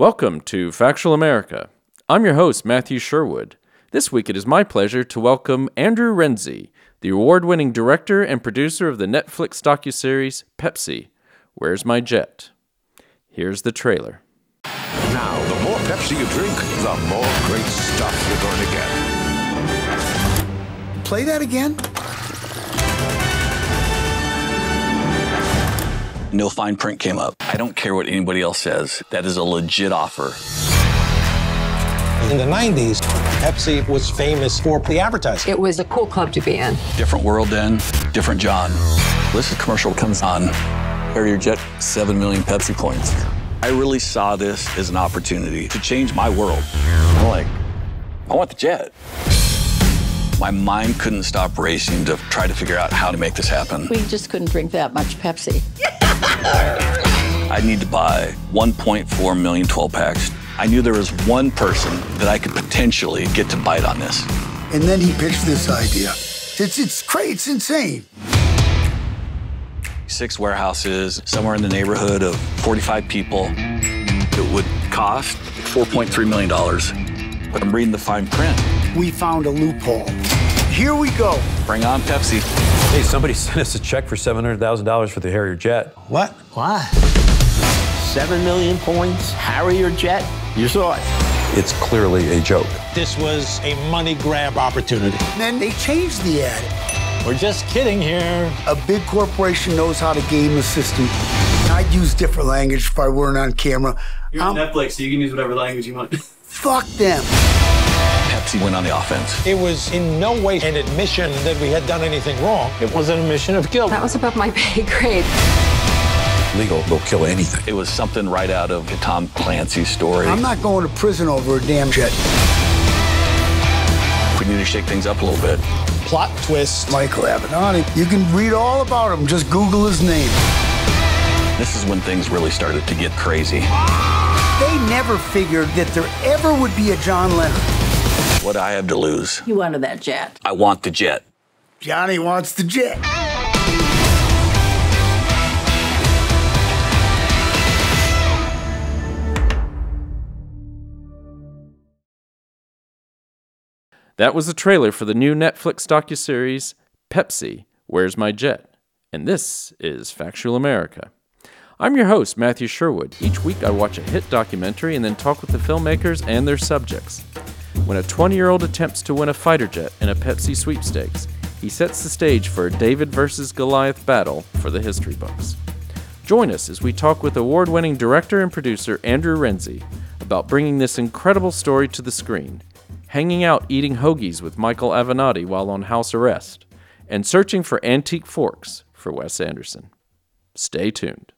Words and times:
Welcome 0.00 0.40
to 0.46 0.72
Factual 0.72 1.12
America. 1.12 1.68
I'm 2.08 2.24
your 2.24 2.32
host, 2.32 2.64
Matthew 2.64 2.98
Sherwood. 2.98 3.58
This 3.90 4.10
week 4.10 4.30
it 4.30 4.36
is 4.36 4.46
my 4.46 4.64
pleasure 4.64 5.04
to 5.04 5.20
welcome 5.20 5.68
Andrew 5.76 6.14
Renzi, 6.14 6.70
the 7.02 7.10
award 7.10 7.44
winning 7.44 7.70
director 7.70 8.22
and 8.22 8.42
producer 8.42 8.88
of 8.88 8.96
the 8.96 9.04
Netflix 9.04 9.60
docuseries 9.60 10.44
Pepsi 10.56 11.08
Where's 11.52 11.84
My 11.84 12.00
Jet? 12.00 12.48
Here's 13.28 13.60
the 13.60 13.72
trailer. 13.72 14.22
Now, 14.64 15.38
the 15.54 15.64
more 15.64 15.78
Pepsi 15.80 16.18
you 16.18 16.24
drink, 16.30 16.56
the 16.80 16.96
more 17.10 17.28
great 17.44 17.66
stuff 17.66 18.26
you're 18.26 18.40
going 18.40 18.64
to 18.64 18.70
get. 20.96 21.04
Play 21.04 21.24
that 21.24 21.42
again? 21.42 21.76
No 26.32 26.48
fine 26.48 26.76
print 26.76 27.00
came 27.00 27.18
up. 27.18 27.34
I 27.40 27.56
don't 27.56 27.74
care 27.74 27.94
what 27.94 28.06
anybody 28.06 28.40
else 28.40 28.58
says. 28.58 29.02
That 29.10 29.24
is 29.24 29.36
a 29.36 29.42
legit 29.42 29.92
offer. 29.92 30.34
In 32.30 32.36
the 32.36 32.44
90s, 32.44 33.00
Pepsi 33.40 33.86
was 33.88 34.10
famous 34.10 34.60
for 34.60 34.78
the 34.80 35.00
advertising. 35.00 35.50
It 35.50 35.58
was 35.58 35.80
a 35.80 35.84
cool 35.86 36.06
club 36.06 36.32
to 36.34 36.40
be 36.40 36.58
in. 36.58 36.74
Different 36.96 37.24
world 37.24 37.48
then, 37.48 37.78
different 38.12 38.40
John. 38.40 38.70
This 39.32 39.52
commercial 39.60 39.92
comes 39.94 40.22
on. 40.22 40.48
Harrier 41.14 41.36
Jet, 41.36 41.58
7 41.80 42.16
million 42.16 42.42
Pepsi 42.42 42.74
points. 42.74 43.12
I 43.62 43.68
really 43.68 43.98
saw 43.98 44.36
this 44.36 44.78
as 44.78 44.90
an 44.90 44.96
opportunity 44.96 45.66
to 45.68 45.78
change 45.80 46.14
my 46.14 46.30
world. 46.30 46.62
I'm 46.74 47.28
like, 47.28 47.46
I 48.28 48.34
want 48.34 48.50
the 48.50 48.56
jet. 48.56 48.92
My 50.40 50.50
mind 50.50 50.98
couldn't 50.98 51.24
stop 51.24 51.58
racing 51.58 52.06
to 52.06 52.16
try 52.30 52.46
to 52.46 52.54
figure 52.54 52.78
out 52.78 52.94
how 52.94 53.10
to 53.10 53.18
make 53.18 53.34
this 53.34 53.46
happen. 53.46 53.86
We 53.90 53.98
just 54.06 54.30
couldn't 54.30 54.50
drink 54.50 54.70
that 54.72 54.94
much 54.94 55.18
Pepsi. 55.18 55.60
I 57.50 57.60
need 57.62 57.78
to 57.80 57.86
buy 57.86 58.34
1.4 58.50 59.38
million 59.38 59.66
12 59.66 59.92
packs. 59.92 60.30
I 60.56 60.66
knew 60.66 60.80
there 60.80 60.94
was 60.94 61.10
one 61.26 61.50
person 61.50 61.94
that 62.16 62.28
I 62.28 62.38
could 62.38 62.52
potentially 62.52 63.26
get 63.34 63.50
to 63.50 63.58
bite 63.58 63.84
on 63.84 63.98
this. 63.98 64.22
And 64.72 64.82
then 64.84 64.98
he 64.98 65.12
pitched 65.12 65.44
this 65.44 65.68
idea. 65.68 66.12
It's 66.12 66.78
it's 66.78 67.02
crazy, 67.02 67.32
it's 67.32 67.46
insane. 67.46 68.06
Six 70.06 70.38
warehouses, 70.38 71.20
somewhere 71.26 71.54
in 71.54 71.60
the 71.60 71.68
neighborhood 71.68 72.22
of 72.22 72.34
45 72.62 73.06
people. 73.08 73.48
It 73.50 74.54
would 74.54 74.64
cost 74.90 75.36
$4.3 75.36 76.26
million. 76.26 77.52
But 77.52 77.62
I'm 77.62 77.74
reading 77.74 77.92
the 77.92 77.98
fine 77.98 78.26
print. 78.26 78.58
We 78.96 79.10
found 79.10 79.46
a 79.46 79.50
loophole. 79.50 80.08
Here 80.70 80.94
we 80.94 81.10
go. 81.12 81.40
Bring 81.64 81.84
on 81.84 82.00
Pepsi. 82.02 82.40
Hey, 82.90 83.02
somebody 83.02 83.34
sent 83.34 83.58
us 83.58 83.74
a 83.74 83.78
check 83.78 84.06
for 84.08 84.16
$700,000 84.16 85.10
for 85.10 85.20
the 85.20 85.30
Harrier 85.30 85.54
jet. 85.54 85.94
What? 86.08 86.32
Why? 86.54 86.82
Seven 88.12 88.42
million 88.44 88.76
points, 88.78 89.32
Harrier 89.32 89.90
jet. 89.90 90.28
You 90.56 90.66
saw 90.66 90.94
it. 90.96 91.00
It's 91.56 91.72
clearly 91.74 92.36
a 92.36 92.40
joke. 92.40 92.66
This 92.94 93.16
was 93.18 93.60
a 93.60 93.74
money 93.90 94.14
grab 94.16 94.56
opportunity. 94.56 95.16
And 95.32 95.40
then 95.40 95.58
they 95.60 95.70
changed 95.72 96.22
the 96.24 96.42
ad. 96.42 97.26
We're 97.26 97.34
just 97.34 97.66
kidding 97.68 98.00
here. 98.00 98.52
A 98.66 98.74
big 98.86 99.02
corporation 99.06 99.76
knows 99.76 100.00
how 100.00 100.12
to 100.12 100.20
game 100.28 100.54
the 100.56 100.62
system. 100.62 101.06
I'd 101.70 101.88
use 101.92 102.14
different 102.14 102.48
language 102.48 102.86
if 102.86 102.98
I 102.98 103.08
weren't 103.08 103.38
on 103.38 103.52
camera. 103.52 104.00
You're 104.32 104.42
on 104.42 104.56
Netflix, 104.56 104.92
so 104.92 105.04
you 105.04 105.10
can 105.12 105.20
use 105.20 105.30
whatever 105.30 105.54
language 105.54 105.86
you 105.86 105.94
want. 105.94 106.14
Fuck 106.42 106.86
them. 106.86 107.22
Pepsi 108.40 108.62
went 108.62 108.74
on 108.74 108.82
the 108.82 108.96
offense. 108.96 109.46
It 109.46 109.54
was 109.56 109.92
in 109.92 110.18
no 110.18 110.32
way 110.42 110.60
an 110.60 110.74
admission 110.74 111.30
that 111.44 111.60
we 111.60 111.68
had 111.68 111.86
done 111.86 112.00
anything 112.00 112.42
wrong. 112.42 112.72
It 112.80 112.92
was 112.94 113.10
an 113.10 113.18
admission 113.18 113.54
of 113.54 113.70
guilt. 113.70 113.90
That 113.90 114.02
was 114.02 114.14
above 114.14 114.34
my 114.34 114.50
pay 114.56 114.82
grade. 114.82 115.26
Legal 116.56 116.82
will 116.88 117.04
kill 117.04 117.26
anything. 117.26 117.62
It 117.66 117.74
was 117.74 117.90
something 117.90 118.26
right 118.28 118.48
out 118.48 118.70
of 118.70 118.90
a 118.90 118.96
Tom 118.96 119.28
Clancy 119.28 119.84
story. 119.84 120.26
I'm 120.26 120.40
not 120.40 120.60
going 120.62 120.88
to 120.88 120.94
prison 120.94 121.28
over 121.28 121.58
a 121.58 121.60
damn 121.60 121.90
jet. 121.90 122.10
We 124.40 124.46
need 124.46 124.58
to 124.58 124.64
shake 124.64 124.86
things 124.86 125.06
up 125.06 125.20
a 125.20 125.26
little 125.26 125.40
bit. 125.46 125.60
Plot 126.06 126.30
twist. 126.44 126.90
Michael 126.90 127.24
Avenatti. 127.24 127.84
You 127.94 128.06
can 128.06 128.34
read 128.34 128.54
all 128.54 128.80
about 128.80 129.16
him. 129.16 129.26
Just 129.26 129.50
Google 129.50 129.86
his 129.86 130.00
name. 130.00 130.30
This 131.58 131.76
is 131.76 131.84
when 131.84 132.00
things 132.00 132.30
really 132.30 132.50
started 132.50 132.88
to 132.88 132.94
get 132.94 133.12
crazy. 133.12 133.60
They 133.60 134.76
never 134.88 135.18
figured 135.18 135.68
that 135.76 135.88
there 135.94 136.08
ever 136.24 136.58
would 136.58 136.74
be 136.74 136.92
a 136.92 136.96
John 136.96 137.36
Leonard. 137.36 137.69
What 138.42 138.56
I 138.56 138.70
have 138.72 138.86
to 138.86 138.96
lose? 138.96 139.42
You 139.44 139.56
wanted 139.56 139.82
that 139.82 140.00
jet. 140.00 140.40
I 140.42 140.52
want 140.52 140.82
the 140.82 140.90
jet. 140.90 141.26
Johnny 141.78 142.18
wants 142.18 142.54
the 142.54 142.62
jet. 142.62 142.96
That 154.16 154.34
was 154.34 154.46
the 154.46 154.54
trailer 154.54 154.90
for 154.90 155.04
the 155.04 155.12
new 155.12 155.34
Netflix 155.34 155.86
docuseries 155.86 156.72
Pepsi 157.10 157.66
Where's 157.88 158.16
My 158.16 158.32
Jet? 158.32 158.74
And 159.12 159.28
this 159.28 159.74
is 159.78 160.10
Factual 160.10 160.56
America. 160.56 161.10
I'm 161.78 161.94
your 161.94 162.06
host, 162.06 162.38
Matthew 162.38 162.68
Sherwood. 162.68 163.16
Each 163.20 163.44
week 163.44 163.62
I 163.62 163.70
watch 163.70 163.98
a 163.98 164.02
hit 164.02 164.28
documentary 164.30 164.96
and 164.96 165.04
then 165.04 165.16
talk 165.16 165.42
with 165.42 165.50
the 165.50 165.58
filmmakers 165.58 166.26
and 166.26 166.48
their 166.48 166.58
subjects. 166.58 167.22
When 167.86 167.96
a 167.96 168.02
20 168.02 168.34
year 168.34 168.48
old 168.50 168.62
attempts 168.62 169.02
to 169.02 169.14
win 169.14 169.28
a 169.28 169.34
fighter 169.34 169.66
jet 169.66 169.92
in 170.00 170.10
a 170.10 170.14
Pepsi 170.14 170.56
sweepstakes, 170.56 171.26
he 171.60 171.68
sets 171.68 172.02
the 172.02 172.08
stage 172.08 172.48
for 172.48 172.66
a 172.66 172.70
David 172.70 173.10
versus 173.10 173.52
Goliath 173.52 174.04
battle 174.06 174.42
for 174.60 174.70
the 174.70 174.80
history 174.80 175.14
books. 175.14 175.56
Join 176.24 176.50
us 176.50 176.68
as 176.68 176.80
we 176.80 176.92
talk 176.92 177.22
with 177.22 177.36
award 177.36 177.68
winning 177.68 177.96
director 177.96 178.40
and 178.40 178.52
producer 178.52 179.00
Andrew 179.02 179.36
Renzi 179.36 179.82
about 180.20 180.46
bringing 180.46 180.78
this 180.78 180.98
incredible 180.98 181.50
story 181.50 181.88
to 181.88 182.02
the 182.02 182.12
screen, 182.12 182.62
hanging 183.08 183.42
out 183.42 183.66
eating 183.68 183.96
hoagies 183.96 184.40
with 184.40 184.56
Michael 184.58 184.90
Avenatti 184.90 185.44
while 185.44 185.68
on 185.68 185.82
house 185.82 186.14
arrest, 186.14 186.66
and 187.08 187.26
searching 187.26 187.62
for 187.62 187.84
antique 187.84 188.26
forks 188.26 188.84
for 188.92 189.10
Wes 189.10 189.40
Anderson. 189.40 189.90
Stay 190.54 190.92
tuned. 190.92 191.32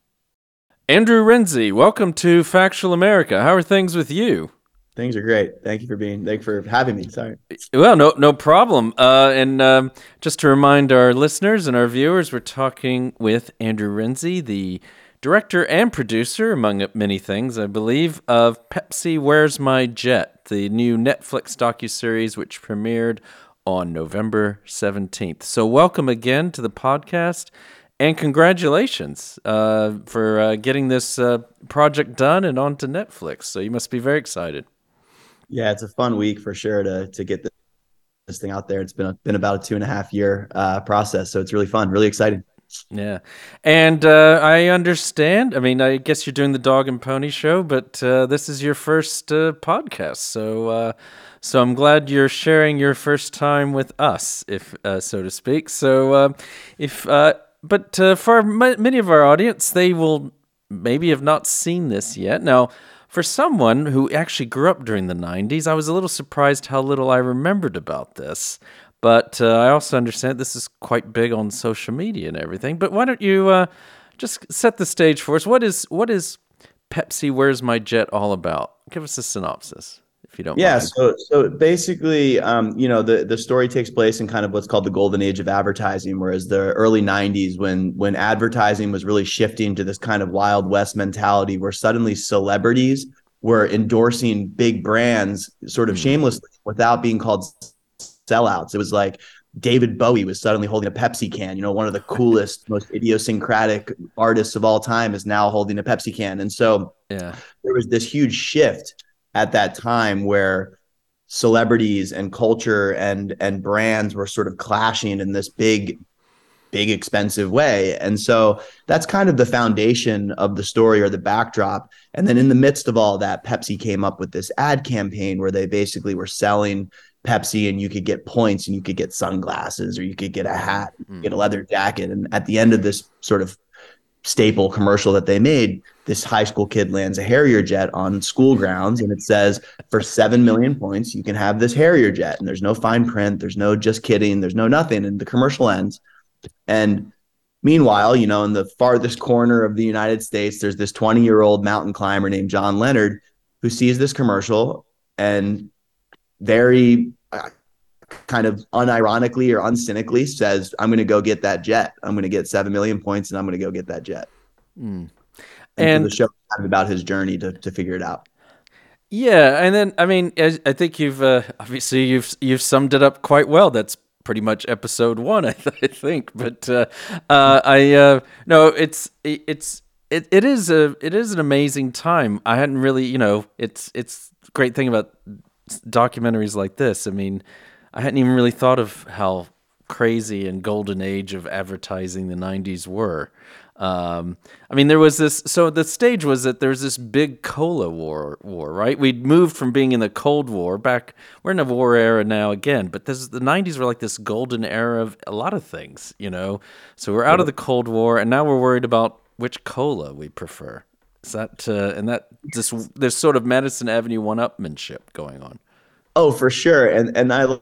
Andrew 0.88 1.25
Renzi, 1.25 1.72
welcome 1.72 2.12
to 2.14 2.44
Factual 2.44 2.92
America. 2.92 3.42
How 3.42 3.54
are 3.54 3.62
things 3.62 3.97
with 3.97 4.10
you? 4.10 4.50
Things 4.94 5.16
are 5.16 5.22
great. 5.22 5.62
Thank 5.64 5.80
you 5.80 5.86
for 5.86 5.97
being. 5.97 6.25
Thank 6.25 6.41
you 6.41 6.44
for 6.44 6.62
having 6.69 6.97
me. 6.97 7.08
Sorry. 7.08 7.36
Well, 7.72 7.97
no, 7.97 8.12
no 8.19 8.34
problem. 8.34 8.92
Uh, 8.98 9.32
and 9.34 9.62
um, 9.62 9.91
just 10.20 10.38
to 10.41 10.48
remind 10.48 10.92
our 10.92 11.14
listeners 11.14 11.66
and 11.66 11.75
our 11.75 11.86
viewers, 11.86 12.30
we're 12.30 12.41
talking 12.41 13.14
with 13.19 13.50
Andrew 13.58 13.88
Renzi, 13.88 14.44
the 14.44 14.82
director 15.22 15.64
and 15.66 15.91
producer, 15.91 16.52
among 16.52 16.86
many 16.92 17.19
things, 17.19 17.58
I 17.58 17.69
believe, 17.69 18.20
of 18.28 18.69
Pepsi 18.69 19.19
Where's 19.19 19.58
My 19.58 19.86
Jet, 19.86 20.44
the 20.47 20.69
new 20.69 20.98
Netflix 20.98 21.56
docuseries 21.56 22.36
which 22.36 22.60
premiered 22.60 23.20
on 23.64 23.94
November 23.94 24.60
17th. 24.66 25.42
So, 25.42 25.64
welcome 25.64 26.08
again 26.10 26.50
to 26.52 26.60
the 26.60 26.69
podcast 26.69 27.50
and 27.98 28.19
congratulations 28.19 29.38
uh, 29.47 29.94
for 30.04 30.38
uh, 30.38 30.56
getting 30.56 30.88
this 30.88 31.19
uh, 31.19 31.38
project 31.70 32.16
done 32.19 32.44
and 32.44 32.58
onto 32.58 32.86
Netflix. 32.86 33.44
So, 33.44 33.60
you 33.60 33.70
must 33.70 33.91
be 33.91 33.98
very 33.98 34.19
excited. 34.19 34.66
Yeah, 35.52 35.70
it's 35.70 35.82
a 35.82 35.88
fun 35.88 36.16
week 36.16 36.40
for 36.40 36.54
sure 36.54 36.82
to 36.82 37.08
to 37.08 37.24
get 37.24 37.46
this 38.26 38.38
thing 38.38 38.50
out 38.50 38.68
there. 38.68 38.80
It's 38.80 38.94
been 38.94 39.06
a, 39.06 39.12
been 39.22 39.34
about 39.34 39.62
a 39.62 39.68
two 39.68 39.74
and 39.74 39.84
a 39.84 39.86
half 39.86 40.10
year 40.10 40.48
uh, 40.54 40.80
process, 40.80 41.30
so 41.30 41.40
it's 41.42 41.52
really 41.52 41.66
fun, 41.66 41.90
really 41.90 42.06
exciting. 42.06 42.42
Yeah, 42.88 43.18
and 43.62 44.02
uh, 44.02 44.40
I 44.42 44.68
understand. 44.68 45.54
I 45.54 45.60
mean, 45.60 45.82
I 45.82 45.98
guess 45.98 46.26
you're 46.26 46.32
doing 46.32 46.52
the 46.52 46.58
dog 46.58 46.88
and 46.88 47.02
pony 47.02 47.28
show, 47.28 47.62
but 47.62 48.02
uh, 48.02 48.24
this 48.24 48.48
is 48.48 48.62
your 48.62 48.74
first 48.74 49.30
uh, 49.30 49.52
podcast, 49.52 50.16
so 50.16 50.68
uh, 50.70 50.92
so 51.42 51.60
I'm 51.60 51.74
glad 51.74 52.08
you're 52.08 52.30
sharing 52.30 52.78
your 52.78 52.94
first 52.94 53.34
time 53.34 53.74
with 53.74 53.92
us, 53.98 54.46
if 54.48 54.74
uh, 54.84 55.00
so 55.00 55.22
to 55.22 55.30
speak. 55.30 55.69
So 55.69 56.34
if 56.78 57.04
but 57.04 57.94
for 58.16 58.42
many 58.42 58.98
of 58.98 59.10
our 59.10 59.22
audience, 59.22 59.70
they 59.70 59.92
will 59.92 60.32
maybe 60.70 61.10
have 61.10 61.22
not 61.22 61.46
seen 61.46 61.90
this 61.90 62.16
yet. 62.16 62.43
Now, 62.43 62.70
for 63.12 63.23
someone 63.23 63.85
who 63.85 64.11
actually 64.11 64.47
grew 64.47 64.70
up 64.70 64.87
during 64.87 65.06
the 65.06 65.14
90s, 65.14 65.67
I 65.67 65.75
was 65.75 65.87
a 65.87 65.93
little 65.93 66.09
surprised 66.09 66.67
how 66.67 66.81
little 66.81 67.11
I 67.11 67.19
remembered 67.19 67.76
about 67.76 68.14
this. 68.14 68.59
But 69.03 69.38
uh, 69.38 69.55
I 69.59 69.69
also 69.69 69.99
understand 69.99 70.38
this 70.38 70.56
is 70.56 70.67
quite 70.81 71.12
big 71.12 71.31
on 71.31 71.50
social 71.50 71.93
media 71.93 72.29
and 72.29 72.38
everything. 72.38 72.79
But 72.79 72.91
why 72.91 73.05
don't 73.05 73.20
you 73.20 73.50
uh, 73.50 73.67
just 74.17 74.50
set 74.50 74.79
the 74.79 74.87
stage 74.87 75.20
for 75.20 75.37
us? 75.37 75.47
What 75.47 75.62
is 75.62 75.85
what 75.91 76.09
is 76.09 76.38
Pepsi 76.91 77.31
Where's 77.31 77.62
My 77.62 77.79
Jet 77.79 78.09
all 78.14 78.32
about? 78.32 78.76
Give 78.91 79.03
us 79.03 79.19
a 79.19 79.23
synopsis, 79.23 80.00
if 80.32 80.38
you 80.38 80.44
don't. 80.44 80.58
Yeah. 80.58 80.75
mind. 80.75 80.88
So 80.88 81.14
so 81.19 81.49
basically, 81.49 82.40
um, 82.40 82.76
you 82.79 82.88
know, 82.88 83.02
the 83.02 83.25
the 83.25 83.37
story 83.37 83.69
takes 83.69 83.90
place 83.90 84.20
in 84.20 84.26
kind 84.26 84.44
of 84.44 84.52
what's 84.52 84.67
called 84.67 84.84
the 84.84 84.90
golden 84.90 85.20
age 85.20 85.40
of 85.40 85.49
advertising, 85.49 86.19
whereas 86.19 86.49
the 86.49 86.73
early 86.73 87.02
'90s, 87.02 87.58
when 87.58 87.94
when 87.96 88.17
advertising 88.17 88.93
was 88.93 89.05
really 89.05 89.25
shifting 89.25 89.75
to 89.75 89.84
this 89.84 89.99
kind 89.99 90.23
of 90.23 90.31
wild 90.31 90.69
west 90.69 90.96
mentality, 90.96 91.58
where 91.58 91.73
suddenly 91.73 92.14
celebrities 92.14 93.06
were 93.43 93.69
endorsing 93.69 94.46
big 94.49 94.82
brands 94.82 95.50
sort 95.67 95.90
of 95.90 95.99
shamelessly 95.99 96.49
without 96.64 97.02
being 97.02 97.19
called 97.19 97.44
sellouts. 98.28 98.75
It 98.75 98.78
was 98.78 98.93
like 98.93 99.20
David 99.58 99.99
Bowie 99.99 100.25
was 100.25 100.40
suddenly 100.40 100.67
holding 100.67 100.88
a 100.88 100.93
Pepsi 100.93 101.31
can. 101.31 101.56
You 101.56 101.62
know, 101.62 101.73
one 101.73 101.87
of 101.87 101.93
the 101.93 102.00
coolest, 102.08 102.70
most 102.70 102.90
idiosyncratic 102.93 103.93
artists 104.17 104.56
of 104.56 104.64
all 104.64 104.81
time 104.81 105.14
is 105.14 105.26
now 105.26 105.50
holding 105.50 105.78
a 105.78 105.82
Pepsi 105.82 106.14
can. 106.14 106.40
And 106.40 106.50
so 106.50 106.94
yeah, 107.11 107.35
there 107.64 107.75
was 107.75 107.88
this 107.88 108.11
huge 108.11 108.35
shift 108.35 108.94
at 109.34 109.52
that 109.52 109.75
time 109.75 110.25
where 110.25 110.79
celebrities 111.26 112.12
and 112.12 112.32
culture 112.32 112.93
and 112.93 113.34
and 113.40 113.62
brands 113.62 114.14
were 114.14 114.26
sort 114.26 114.46
of 114.46 114.58
clashing 114.58 115.19
in 115.19 115.32
this 115.32 115.49
big 115.49 115.99
big 116.73 116.90
expensive 116.90 117.50
way. 117.50 117.96
And 117.99 118.19
so 118.19 118.61
that's 118.87 119.06
kind 119.06 119.29
of 119.29 119.37
the 119.37 119.46
foundation 119.46 120.32
of 120.32 120.56
the 120.56 120.64
story 120.64 121.00
or 121.02 121.08
the 121.08 121.19
backdrop. 121.19 121.90
And 122.14 122.26
then 122.26 122.38
in 122.38 122.49
the 122.49 122.55
midst 122.55 122.88
of 122.88 122.96
all 122.96 123.19
that 123.19 123.44
pepsi 123.44 123.79
came 123.79 124.02
up 124.02 124.19
with 124.19 124.32
this 124.32 124.50
ad 124.58 124.82
campaign 124.82 125.38
where 125.38 125.50
they 125.50 125.67
basically 125.67 126.14
were 126.14 126.26
selling 126.26 126.90
pepsi 127.26 127.69
and 127.69 127.81
you 127.81 127.88
could 127.88 128.05
get 128.05 128.26
points 128.26 128.67
and 128.67 128.75
you 128.75 128.82
could 128.82 128.96
get 128.96 129.12
sunglasses 129.12 129.99
or 129.99 130.02
you 130.02 130.17
could 130.17 130.32
get 130.32 130.46
a 130.46 130.56
hat 130.56 130.93
mm-hmm. 131.02 131.20
get 131.20 131.32
a 131.32 131.37
leather 131.37 131.62
jacket. 131.62 132.11
And 132.11 132.26
at 132.32 132.46
the 132.46 132.58
end 132.58 132.73
of 132.73 132.82
this 132.82 133.08
sort 133.20 133.43
of 133.43 133.56
staple 134.24 134.70
commercial 134.70 135.12
that 135.12 135.26
they 135.26 135.38
made, 135.38 135.82
this 136.04 136.24
high 136.24 136.44
school 136.44 136.66
kid 136.66 136.92
lands 136.92 137.19
a 137.19 137.22
Harrier 137.22 137.62
jet 137.62 137.90
on 137.94 138.20
school 138.22 138.56
grounds 138.56 139.00
and 139.00 139.12
it 139.12 139.22
says, 139.22 139.60
for 139.90 140.00
7 140.00 140.44
million 140.44 140.74
points, 140.74 141.14
you 141.14 141.22
can 141.22 141.34
have 141.34 141.58
this 141.58 141.74
Harrier 141.74 142.10
jet. 142.10 142.38
And 142.38 142.46
there's 142.46 142.62
no 142.62 142.74
fine 142.74 143.08
print, 143.08 143.40
there's 143.40 143.56
no 143.56 143.76
just 143.76 144.02
kidding, 144.02 144.40
there's 144.40 144.54
no 144.54 144.69
nothing. 144.69 145.04
And 145.04 145.20
the 145.20 145.24
commercial 145.24 145.69
ends. 145.69 146.00
And 146.66 147.12
meanwhile, 147.62 148.16
you 148.16 148.26
know, 148.26 148.44
in 148.44 148.52
the 148.52 148.69
farthest 148.78 149.19
corner 149.19 149.64
of 149.64 149.76
the 149.76 149.84
United 149.84 150.22
States, 150.22 150.60
there's 150.60 150.76
this 150.76 150.92
20 150.92 151.22
year 151.22 151.40
old 151.40 151.64
mountain 151.64 151.92
climber 151.92 152.30
named 152.30 152.50
John 152.50 152.78
Leonard 152.78 153.20
who 153.62 153.70
sees 153.70 153.98
this 153.98 154.12
commercial 154.12 154.84
and 155.18 155.70
very 156.40 157.12
kind 158.26 158.47
of 158.47 158.64
unironically 158.73 159.53
or 159.55 159.61
uncynically 159.61 160.26
says, 160.29 160.75
I'm 160.79 160.88
going 160.91 160.99
to 160.99 161.05
go 161.05 161.20
get 161.20 161.43
that 161.43 161.62
jet. 161.62 161.94
I'm 162.03 162.14
going 162.14 162.23
to 162.23 162.29
get 162.29 162.49
7 162.49 162.73
million 162.73 163.00
points 163.00 163.31
and 163.31 163.38
I'm 163.38 163.44
going 163.47 163.59
to 163.59 163.64
go 163.64 163.70
get 163.70 163.87
that 163.87 164.03
jet. 164.03 164.29
Mm. 164.79 165.11
And, 165.76 165.88
And- 165.88 166.05
the 166.05 166.11
show 166.11 166.25
is 166.25 166.31
kind 166.50 166.61
of 166.61 166.64
about 166.67 166.88
his 166.88 167.03
journey 167.03 167.38
to, 167.38 167.53
to 167.53 167.70
figure 167.70 167.94
it 167.94 168.03
out. 168.03 168.29
Yeah, 169.14 169.62
and 169.62 169.75
then 169.75 169.93
I 169.99 170.06
mean, 170.06 170.32
as- 170.38 170.61
I 170.64 170.73
think 170.73 170.99
you've 170.99 171.23
uh, 171.23 171.43
obviously 171.61 172.05
you've 172.05 172.35
you've 172.41 172.62
summed 172.62 172.94
it 172.94 173.03
up 173.03 173.20
quite 173.20 173.47
well. 173.47 173.70
That's 173.70 173.94
pretty 174.25 174.41
much 174.41 174.64
episode 174.69 175.19
one, 175.19 175.44
I, 175.53 175.53
th- 175.53 175.76
I 175.82 175.87
think. 175.88 176.31
But 176.35 176.67
uh, 176.67 176.87
uh, 177.29 177.61
I 177.62 177.93
uh, 177.93 178.20
no, 178.47 178.69
it's 178.69 179.11
it's 179.23 179.82
it, 180.09 180.29
it 180.31 180.44
is 180.44 180.70
a 180.70 180.97
it 181.03 181.12
is 181.12 181.32
an 181.32 181.41
amazing 181.41 181.93
time. 181.93 182.41
I 182.47 182.56
hadn't 182.56 182.79
really, 182.79 183.05
you 183.05 183.19
know, 183.19 183.44
it's 183.59 183.91
it's 183.94 184.31
great 184.55 184.75
thing 184.75 184.88
about 184.88 185.12
documentaries 185.87 186.55
like 186.56 186.76
this. 186.76 187.06
I 187.06 187.11
mean, 187.11 187.43
I 187.94 188.00
hadn't 188.00 188.18
even 188.18 188.32
really 188.32 188.50
thought 188.50 188.78
of 188.78 189.04
how 189.04 189.48
crazy 189.88 190.48
and 190.48 190.62
golden 190.62 191.02
age 191.02 191.34
of 191.34 191.46
advertising 191.46 192.28
the 192.28 192.34
90s 192.34 192.86
were. 192.86 193.30
Um, 193.76 194.36
I 194.70 194.74
mean, 194.74 194.88
there 194.88 194.98
was 194.98 195.16
this. 195.16 195.42
So 195.46 195.68
the 195.68 195.84
stage 195.84 196.24
was 196.24 196.44
that 196.44 196.60
there's 196.60 196.82
this 196.82 196.96
big 196.96 197.42
cola 197.42 197.88
war, 197.88 198.38
war, 198.42 198.72
right? 198.72 198.98
We'd 198.98 199.26
moved 199.26 199.56
from 199.56 199.72
being 199.72 199.92
in 199.92 200.00
the 200.00 200.08
Cold 200.08 200.48
War 200.48 200.78
back. 200.78 201.14
We're 201.42 201.50
in 201.52 201.58
a 201.58 201.64
war 201.64 201.96
era 201.96 202.22
now 202.22 202.52
again, 202.52 202.88
but 202.88 203.06
this 203.06 203.28
the 203.28 203.40
'90s 203.40 203.78
were 203.78 203.86
like 203.86 203.98
this 203.98 204.18
golden 204.18 204.64
era 204.64 205.02
of 205.02 205.16
a 205.26 205.32
lot 205.32 205.52
of 205.52 205.64
things, 205.64 206.14
you 206.18 206.30
know. 206.30 206.60
So 206.96 207.12
we're 207.12 207.24
out 207.24 207.40
of 207.40 207.46
the 207.46 207.52
Cold 207.52 207.88
War, 207.88 208.18
and 208.18 208.30
now 208.30 208.44
we're 208.44 208.60
worried 208.60 208.84
about 208.84 209.20
which 209.36 209.64
cola 209.64 210.12
we 210.12 210.28
prefer. 210.28 210.84
Is 211.24 211.32
that 211.32 211.66
uh, 211.66 211.94
and 211.96 212.08
that 212.08 212.28
just 212.52 212.94
there's 212.94 213.16
sort 213.16 213.36
of 213.36 213.44
Madison 213.44 213.88
Avenue 213.88 214.20
one-upmanship 214.20 215.12
going 215.12 215.42
on. 215.42 215.58
Oh, 216.14 216.30
for 216.30 216.50
sure. 216.50 216.86
And 216.86 217.16
and 217.16 217.32
I 217.32 217.58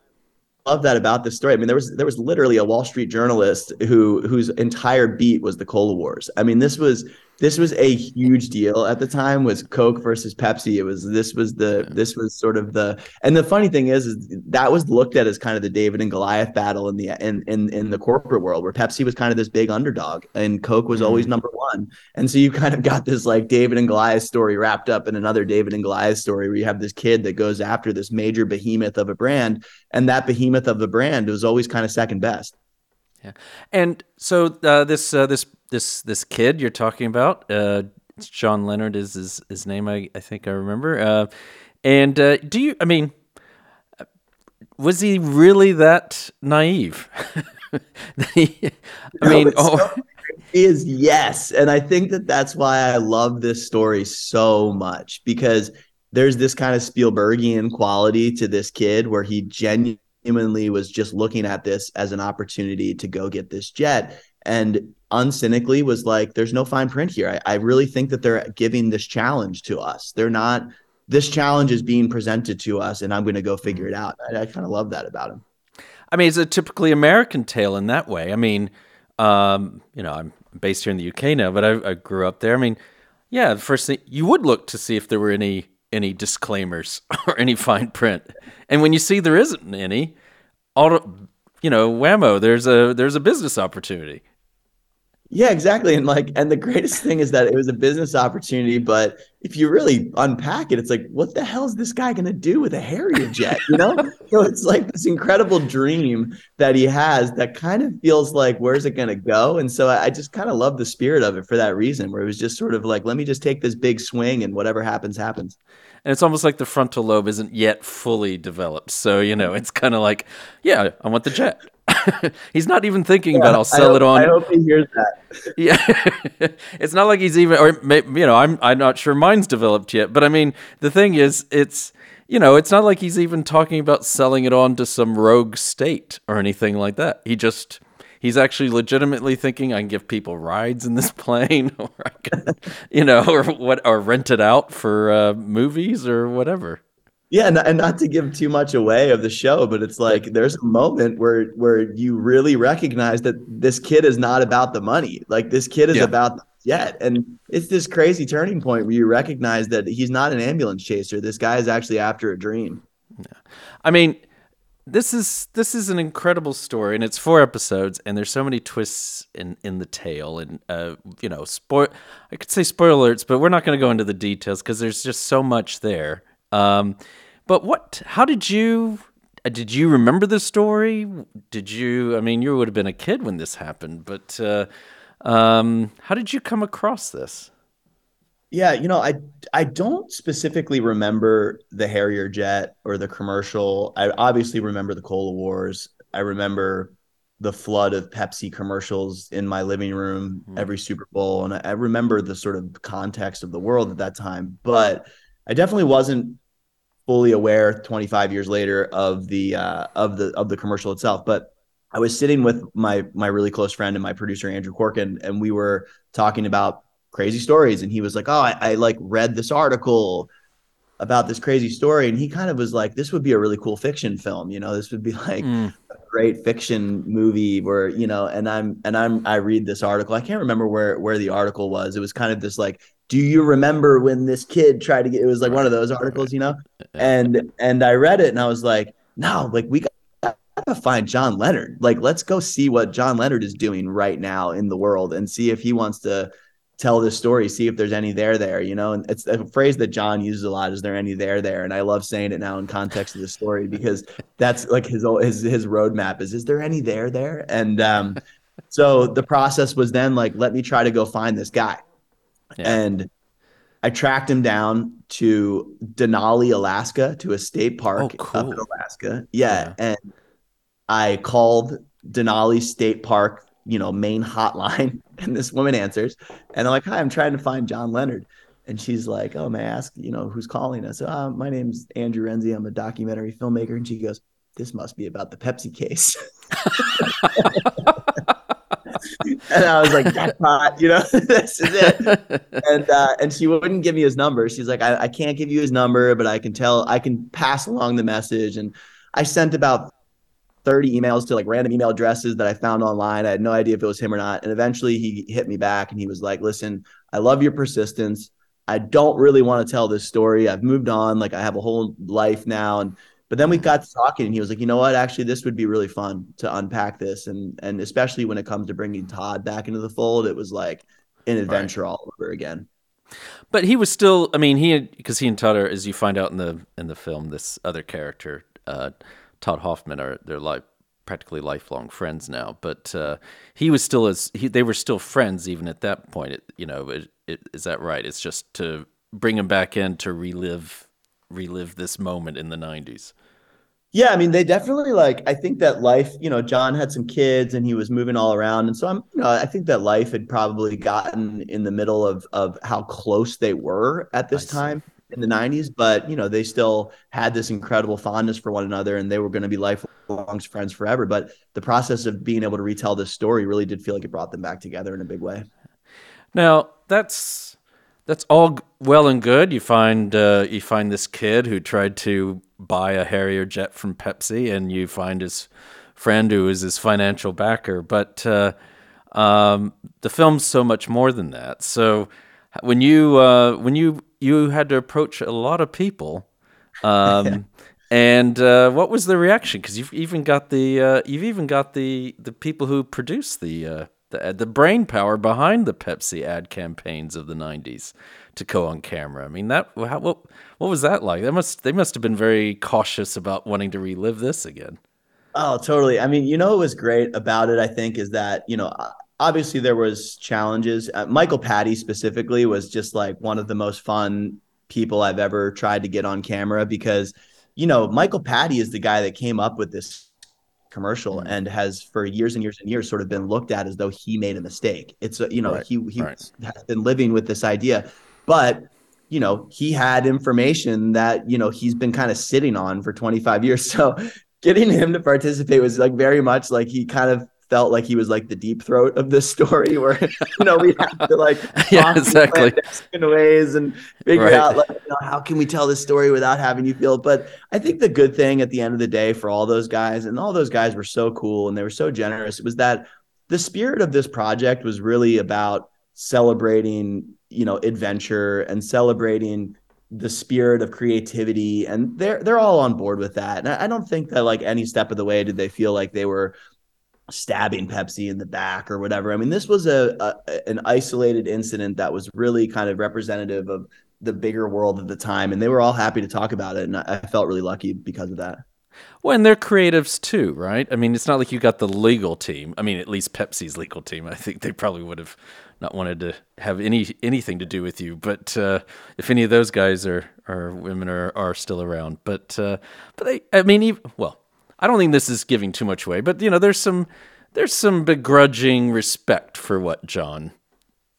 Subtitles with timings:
[0.67, 1.55] love that about this story.
[1.55, 5.43] I mean, there was there was literally a Wall Street journalist who whose entire beat
[5.43, 6.31] was the cola wars.
[6.37, 7.09] I mean, this was
[7.41, 10.77] this was a huge deal at the time was Coke versus Pepsi.
[10.77, 14.07] It was this was the this was sort of the and the funny thing is,
[14.07, 17.17] is that was looked at as kind of the David and Goliath battle in the
[17.19, 20.63] in in in the corporate world where Pepsi was kind of this big underdog and
[20.63, 21.91] Coke was always number one.
[22.15, 25.17] And so you kind of got this like David and Goliath story wrapped up in
[25.17, 28.45] another David and Goliath story where you have this kid that goes after this major
[28.45, 32.21] behemoth of a brand and that behemoth of the brand was always kind of second
[32.21, 32.55] best.
[33.25, 33.33] Yeah,
[33.73, 37.85] and so uh, this uh, this this this kid you're talking about, uh,
[38.21, 39.89] John Leonard is his, his name.
[39.89, 41.01] I, I think I remember.
[41.01, 41.27] Uh,
[41.83, 42.77] and uh, do you?
[42.81, 43.13] I mean,
[44.79, 47.09] was he really that naive?
[47.73, 49.95] I mean, No, oh,
[50.53, 55.71] is yes, and I think that that's why I love this story so much because
[56.13, 61.47] there's this kind of Spielbergian quality to this kid where he genuinely was just looking
[61.47, 66.53] at this as an opportunity to go get this jet and uncynically was like, there's
[66.53, 67.41] no fine print here.
[67.47, 70.13] I, I really think that they're giving this challenge to us.
[70.13, 70.67] They're not,
[71.09, 74.17] this challenge is being presented to us and I'm going to go figure it out.
[74.33, 75.45] I, I kind of love that about him.
[76.13, 78.33] I mean, it's a typically American tale in that way.
[78.33, 78.71] I mean,
[79.19, 82.41] um, you know, I'm based here in the UK now, but I, I grew up
[82.41, 82.55] there.
[82.55, 82.77] I mean,
[83.29, 87.03] yeah, the first thing you would look to see if there were any any disclaimers
[87.27, 88.25] or any fine print,
[88.69, 90.17] and when you see there isn't any,
[90.75, 91.01] all
[91.63, 94.23] you know, whammo, there's a there's a business opportunity.
[95.33, 95.95] Yeah, exactly.
[95.95, 98.79] And like, and the greatest thing is that it was a business opportunity.
[98.79, 102.25] But if you really unpack it, it's like, what the hell is this guy going
[102.25, 103.61] to do with a Harrier jet?
[103.69, 103.97] You know,
[104.29, 108.85] so it's like this incredible dream that he has that kind of feels like, where's
[108.85, 109.59] it going to go?
[109.59, 112.11] And so I I just kind of love the spirit of it for that reason,
[112.11, 114.53] where it was just sort of like, let me just take this big swing and
[114.53, 115.57] whatever happens, happens.
[116.05, 118.91] And it's almost like the frontal lobe isn't yet fully developed.
[118.91, 120.27] So, you know, it's kind of like,
[120.63, 121.61] yeah, I want the jet.
[122.53, 125.17] he's not even thinking about I'll sell hope- it on I hope he hears that.
[125.57, 126.49] Yeah,
[126.81, 130.13] it's not like he's even, or you know, I'm I'm not sure mine's developed yet.
[130.13, 131.93] But I mean, the thing is, it's
[132.27, 135.57] you know, it's not like he's even talking about selling it on to some rogue
[135.57, 137.21] state or anything like that.
[137.25, 137.81] He just
[138.21, 142.55] he's actually legitimately thinking I can give people rides in this plane, or I can,
[142.91, 146.83] you know, or what, or rent it out for uh, movies or whatever.
[147.31, 150.25] Yeah, and, and not to give too much away of the show, but it's like
[150.25, 154.81] there's a moment where where you really recognize that this kid is not about the
[154.81, 155.23] money.
[155.29, 156.05] Like this kid is Yeah.
[156.05, 156.97] about the jet.
[157.01, 161.21] And it's this crazy turning point where you recognize that he's not an ambulance chaser.
[161.21, 162.83] This guy is actually after a dream.
[163.85, 164.17] I mean,
[164.87, 168.59] this is this is an incredible story, and it's four episodes, and there's so many
[168.59, 171.87] twists in in the tale, and uh, you know, spoil.
[172.33, 174.81] I could say spoiler alerts, but we're not going to go into the details because
[174.81, 176.25] there's just so much there.
[176.53, 176.97] Um,
[177.47, 178.03] but what?
[178.07, 178.99] How did you?
[179.45, 181.07] did you remember the story?
[181.51, 182.17] Did you?
[182.17, 184.67] I mean, you would have been a kid when this happened, but uh,
[185.23, 187.51] um, how did you come across this?
[188.51, 189.15] Yeah, you know, I
[189.53, 193.93] I don't specifically remember the Harrier jet or the commercial.
[193.97, 195.89] I obviously remember the Cola Wars.
[196.13, 196.93] I remember
[197.39, 200.59] the flood of Pepsi commercials in my living room mm.
[200.59, 204.17] every Super Bowl, and I remember the sort of context of the world at that
[204.17, 204.59] time.
[204.63, 205.07] But
[205.47, 206.37] I definitely wasn't
[207.07, 211.25] fully aware 25 years later of the uh, of the of the commercial itself.
[211.25, 211.55] But
[211.93, 215.41] I was sitting with my my really close friend and my producer Andrew Corkin, and
[215.41, 217.83] we were talking about crazy stories.
[217.83, 220.31] And he was like, Oh, I, I like read this article
[220.99, 222.09] about this crazy story.
[222.09, 224.51] And he kind of was like, This would be a really cool fiction film.
[224.51, 225.75] You know, this would be like mm.
[225.91, 230.15] a great fiction movie where, you know, and I'm and I'm I read this article.
[230.15, 231.97] I can't remember where where the article was.
[231.97, 232.81] It was kind of this like
[233.11, 235.91] do you remember when this kid tried to get it was like one of those
[235.91, 236.55] articles you know
[236.95, 241.07] and and i read it and i was like no like we got to find
[241.07, 244.77] john leonard like let's go see what john leonard is doing right now in the
[244.77, 246.31] world and see if he wants to
[246.81, 248.95] tell this story, see if there's any there there, you know.
[248.95, 250.73] And it's a phrase that John uses a lot.
[250.73, 251.63] Is there any there there?
[251.63, 254.05] And I love saying it now in context of the story because
[254.39, 256.33] that's like his his his roadmap is.
[256.33, 257.45] Is there any there there?
[257.51, 258.17] And um,
[258.71, 261.79] so the process was then like, let me try to go find this guy,
[262.59, 262.81] yeah.
[262.81, 263.11] and
[263.83, 268.41] I tracked him down to Denali, Alaska, to a state park oh, cool.
[268.41, 269.27] up in Alaska.
[269.33, 269.75] Yeah, yeah.
[269.79, 270.13] and
[270.89, 275.01] I called Denali State Park you know, main hotline.
[275.21, 276.17] And this woman answers,
[276.55, 278.25] and I'm like, "Hi, I'm trying to find John Leonard."
[278.67, 281.87] And she's like, "Oh, may I ask, you know, who's calling us?" Uh, my name's
[281.95, 282.57] Andrew Renzi.
[282.57, 283.77] I'm a documentary filmmaker.
[283.77, 284.23] And she goes,
[284.57, 286.17] "This must be about the Pepsi case."
[289.25, 292.63] and I was like, jackpot, you know, this is it.
[292.69, 294.49] And uh, and she wouldn't give me his number.
[294.49, 297.29] She's like, I, I can't give you his number, but I can tell I can
[297.31, 298.57] pass along the message.
[298.57, 298.75] And
[299.15, 299.93] I sent about
[300.65, 303.27] 30 emails to like random email addresses that I found online.
[303.27, 304.43] I had no idea if it was him or not.
[304.43, 308.31] And eventually he hit me back and he was like, listen, I love your persistence.
[308.69, 310.49] I don't really want to tell this story.
[310.49, 311.19] I've moved on.
[311.19, 312.81] Like I have a whole life now.
[312.81, 312.97] And
[313.31, 314.97] but then we got talking and he was like, you know what?
[314.97, 317.29] Actually, this would be really fun to unpack this.
[317.29, 320.51] And and especially when it comes to bringing Todd back into the fold, it was
[320.51, 320.83] like
[321.29, 321.91] an adventure right.
[321.91, 322.67] all over again.
[323.53, 326.19] But he was still, I mean, he because he and Todd are, as you find
[326.19, 328.91] out in the in the film, this other character, uh,
[329.41, 330.65] Todd Hoffman are they're like
[331.07, 332.59] practically lifelong friends now.
[332.61, 333.19] But uh,
[333.55, 336.33] he was still as he, they were still friends even at that point.
[336.33, 338.05] It, you know, it, it, is that right?
[338.05, 340.89] It's just to bring him back in to relive
[341.31, 343.13] relive this moment in the '90s.
[343.93, 345.23] Yeah, I mean, they definitely like.
[345.29, 348.35] I think that life, you know, John had some kids and he was moving all
[348.35, 351.73] around, and so I'm, you know, I think that life had probably gotten in the
[351.73, 354.83] middle of of how close they were at this time
[355.13, 358.97] in the 90s, but you know, they still had this incredible fondness for one another
[358.97, 361.07] and they were going to be lifelong friends forever.
[361.07, 364.11] But the process of being able to retell this story really did feel like it
[364.11, 365.45] brought them back together in a big way.
[366.35, 367.57] Now, that's
[368.07, 369.53] that's all well and good.
[369.53, 373.95] You find uh, you find this kid who tried to buy a Harrier jet from
[373.95, 375.49] Pepsi, and you find his
[375.95, 377.83] friend who is his financial backer.
[377.83, 378.53] But uh,
[379.13, 381.63] um, the film's so much more than that.
[381.63, 382.09] So
[382.63, 386.29] when you uh, when you you had to approach a lot of people.
[386.83, 387.47] Um,
[387.91, 389.61] and uh, what was the reaction?
[389.61, 393.67] Because you've even got the uh, you've even got the the people who produced the
[393.67, 397.93] uh, the the brain power behind the Pepsi ad campaigns of the '90s
[398.35, 399.25] to go on camera.
[399.25, 400.19] I mean that how, what
[400.59, 401.23] what was that like?
[401.23, 404.79] They must they must have been very cautious about wanting to relive this again.
[405.35, 406.01] Oh, totally.
[406.01, 408.73] I mean, you know what was great about it, I think, is that, you know,
[409.21, 410.91] obviously there was challenges.
[410.93, 415.53] Uh, Michael Patti specifically was just like one of the most fun people I've ever
[415.53, 417.13] tried to get on camera because
[417.55, 420.10] you know Michael Patti is the guy that came up with this
[420.71, 421.27] commercial mm-hmm.
[421.27, 423.89] and has for years and years and years sort of been looked at as though
[423.89, 424.97] he made a mistake.
[425.01, 426.21] It's a, you know right, he he right.
[426.43, 427.91] has been living with this idea,
[428.27, 428.65] but
[429.09, 432.93] you know he had information that you know he's been kind of sitting on for
[432.93, 433.71] 25 years.
[433.81, 433.97] So
[434.43, 437.97] getting him to participate was like very much like he kind of felt like he
[437.97, 441.39] was like the deep throat of this story where you know we have to like
[441.71, 442.53] yeah exactly.
[442.93, 443.77] in ways and
[444.07, 444.35] figure right.
[444.35, 447.29] out like you know, how can we tell this story without having you feel but
[447.53, 450.07] i think the good thing at the end of the day for all those guys
[450.07, 452.87] and all those guys were so cool and they were so generous was that
[453.29, 459.57] the spirit of this project was really about celebrating you know adventure and celebrating
[459.93, 463.39] the spirit of creativity and they're they're all on board with that.
[463.39, 465.73] And I, I don't think that like any step of the way did they feel
[465.73, 466.37] like they were
[467.11, 469.13] stabbing Pepsi in the back or whatever.
[469.13, 473.49] I mean, this was a, a, an isolated incident that was really kind of representative
[473.49, 473.67] of
[474.01, 476.65] the bigger world at the time, and they were all happy to talk about it,
[476.65, 478.39] and I, I felt really lucky because of that.
[479.03, 480.67] Well, and they're creatives too, right?
[480.71, 482.55] I mean, it's not like you got the legal team.
[482.57, 484.07] I mean, at least Pepsi's legal team.
[484.07, 485.17] I think they probably would have
[485.61, 487.97] not wanted to have any anything to do with you.
[487.97, 488.61] But uh,
[488.97, 492.59] if any of those guys are or women are are still around, but uh,
[492.97, 494.20] but they, I mean, even, well,
[494.61, 496.01] I don't think this is giving too much away.
[496.01, 496.87] But you know, there's some
[497.33, 500.33] there's some begrudging respect for what John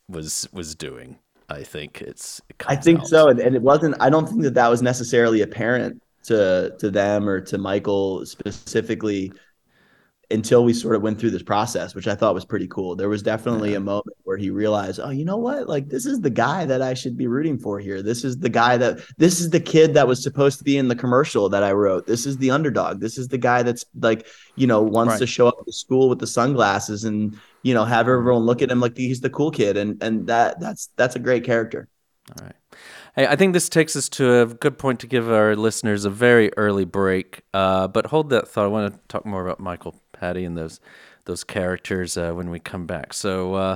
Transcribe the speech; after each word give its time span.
was 0.09 0.47
was 0.51 0.75
doing. 0.75 1.19
I 1.49 1.63
think 1.63 2.01
it's. 2.01 2.41
It 2.49 2.63
I 2.67 2.75
think 2.75 3.01
out. 3.01 3.07
so, 3.07 3.27
and, 3.27 3.39
and 3.39 3.55
it 3.55 3.61
wasn't. 3.61 3.95
I 3.99 4.09
don't 4.09 4.27
think 4.27 4.43
that 4.43 4.53
that 4.53 4.69
was 4.69 4.81
necessarily 4.81 5.41
apparent 5.41 6.01
to 6.23 6.73
to 6.79 6.89
them 6.89 7.27
or 7.27 7.41
to 7.41 7.57
Michael 7.57 8.25
specifically 8.25 9.31
until 10.31 10.63
we 10.63 10.73
sort 10.73 10.95
of 10.95 11.01
went 11.01 11.19
through 11.19 11.31
this 11.31 11.43
process, 11.43 11.93
which 11.93 12.07
I 12.07 12.15
thought 12.15 12.33
was 12.33 12.45
pretty 12.45 12.67
cool. 12.67 12.95
There 12.95 13.09
was 13.09 13.21
definitely 13.21 13.75
a 13.75 13.79
moment 13.79 14.15
where 14.23 14.37
he 14.37 14.49
realized, 14.49 14.99
oh, 15.03 15.09
you 15.09 15.25
know 15.25 15.37
what? 15.37 15.67
Like 15.67 15.89
this 15.89 16.05
is 16.05 16.21
the 16.21 16.29
guy 16.29 16.65
that 16.65 16.81
I 16.81 16.93
should 16.93 17.17
be 17.17 17.27
rooting 17.27 17.57
for 17.57 17.79
here. 17.79 18.01
This 18.01 18.23
is 18.23 18.37
the 18.37 18.49
guy 18.49 18.77
that 18.77 18.99
this 19.17 19.39
is 19.39 19.49
the 19.49 19.59
kid 19.59 19.93
that 19.93 20.07
was 20.07 20.23
supposed 20.23 20.57
to 20.59 20.63
be 20.63 20.77
in 20.77 20.87
the 20.87 20.95
commercial 20.95 21.49
that 21.49 21.63
I 21.63 21.71
wrote. 21.71 22.07
This 22.07 22.25
is 22.25 22.37
the 22.37 22.51
underdog. 22.51 22.99
This 22.99 23.17
is 23.17 23.27
the 23.27 23.37
guy 23.37 23.63
that's 23.63 23.85
like, 23.99 24.27
you 24.55 24.67
know, 24.67 24.81
wants 24.81 25.11
Right. 25.11 25.19
to 25.19 25.27
show 25.27 25.47
up 25.47 25.65
to 25.65 25.71
school 25.73 26.09
with 26.09 26.19
the 26.19 26.27
sunglasses 26.27 27.03
and 27.03 27.37
you 27.63 27.73
know 27.73 27.85
have 27.85 28.07
everyone 28.07 28.43
look 28.43 28.61
at 28.61 28.71
him 28.71 28.79
like 28.79 28.97
he's 28.97 29.21
the 29.21 29.29
cool 29.29 29.51
kid. 29.51 29.77
And 29.77 30.01
and 30.01 30.27
that 30.27 30.59
that's 30.59 30.89
that's 30.95 31.15
a 31.15 31.19
great 31.19 31.43
character. 31.43 31.87
All 32.39 32.45
right. 32.45 32.55
Hey, 33.15 33.27
I 33.27 33.35
think 33.35 33.51
this 33.53 33.67
takes 33.67 33.95
us 33.97 34.07
to 34.09 34.41
a 34.41 34.45
good 34.45 34.77
point 34.77 35.01
to 35.01 35.07
give 35.07 35.29
our 35.29 35.55
listeners 35.55 36.05
a 36.05 36.09
very 36.09 36.49
early 36.55 36.85
break. 36.85 37.41
Uh, 37.53 37.87
but 37.89 38.05
hold 38.05 38.29
that 38.29 38.47
thought. 38.47 38.63
I 38.63 38.67
want 38.67 38.93
to 38.93 38.99
talk 39.09 39.25
more 39.25 39.45
about 39.45 39.59
Michael 39.59 39.95
Patti 40.21 40.45
and 40.45 40.55
those 40.55 40.79
those 41.25 41.43
characters 41.43 42.17
uh, 42.17 42.31
when 42.37 42.49
we 42.49 42.59
come 42.59 42.85
back. 42.85 43.13
So 43.13 43.55
uh, 43.55 43.75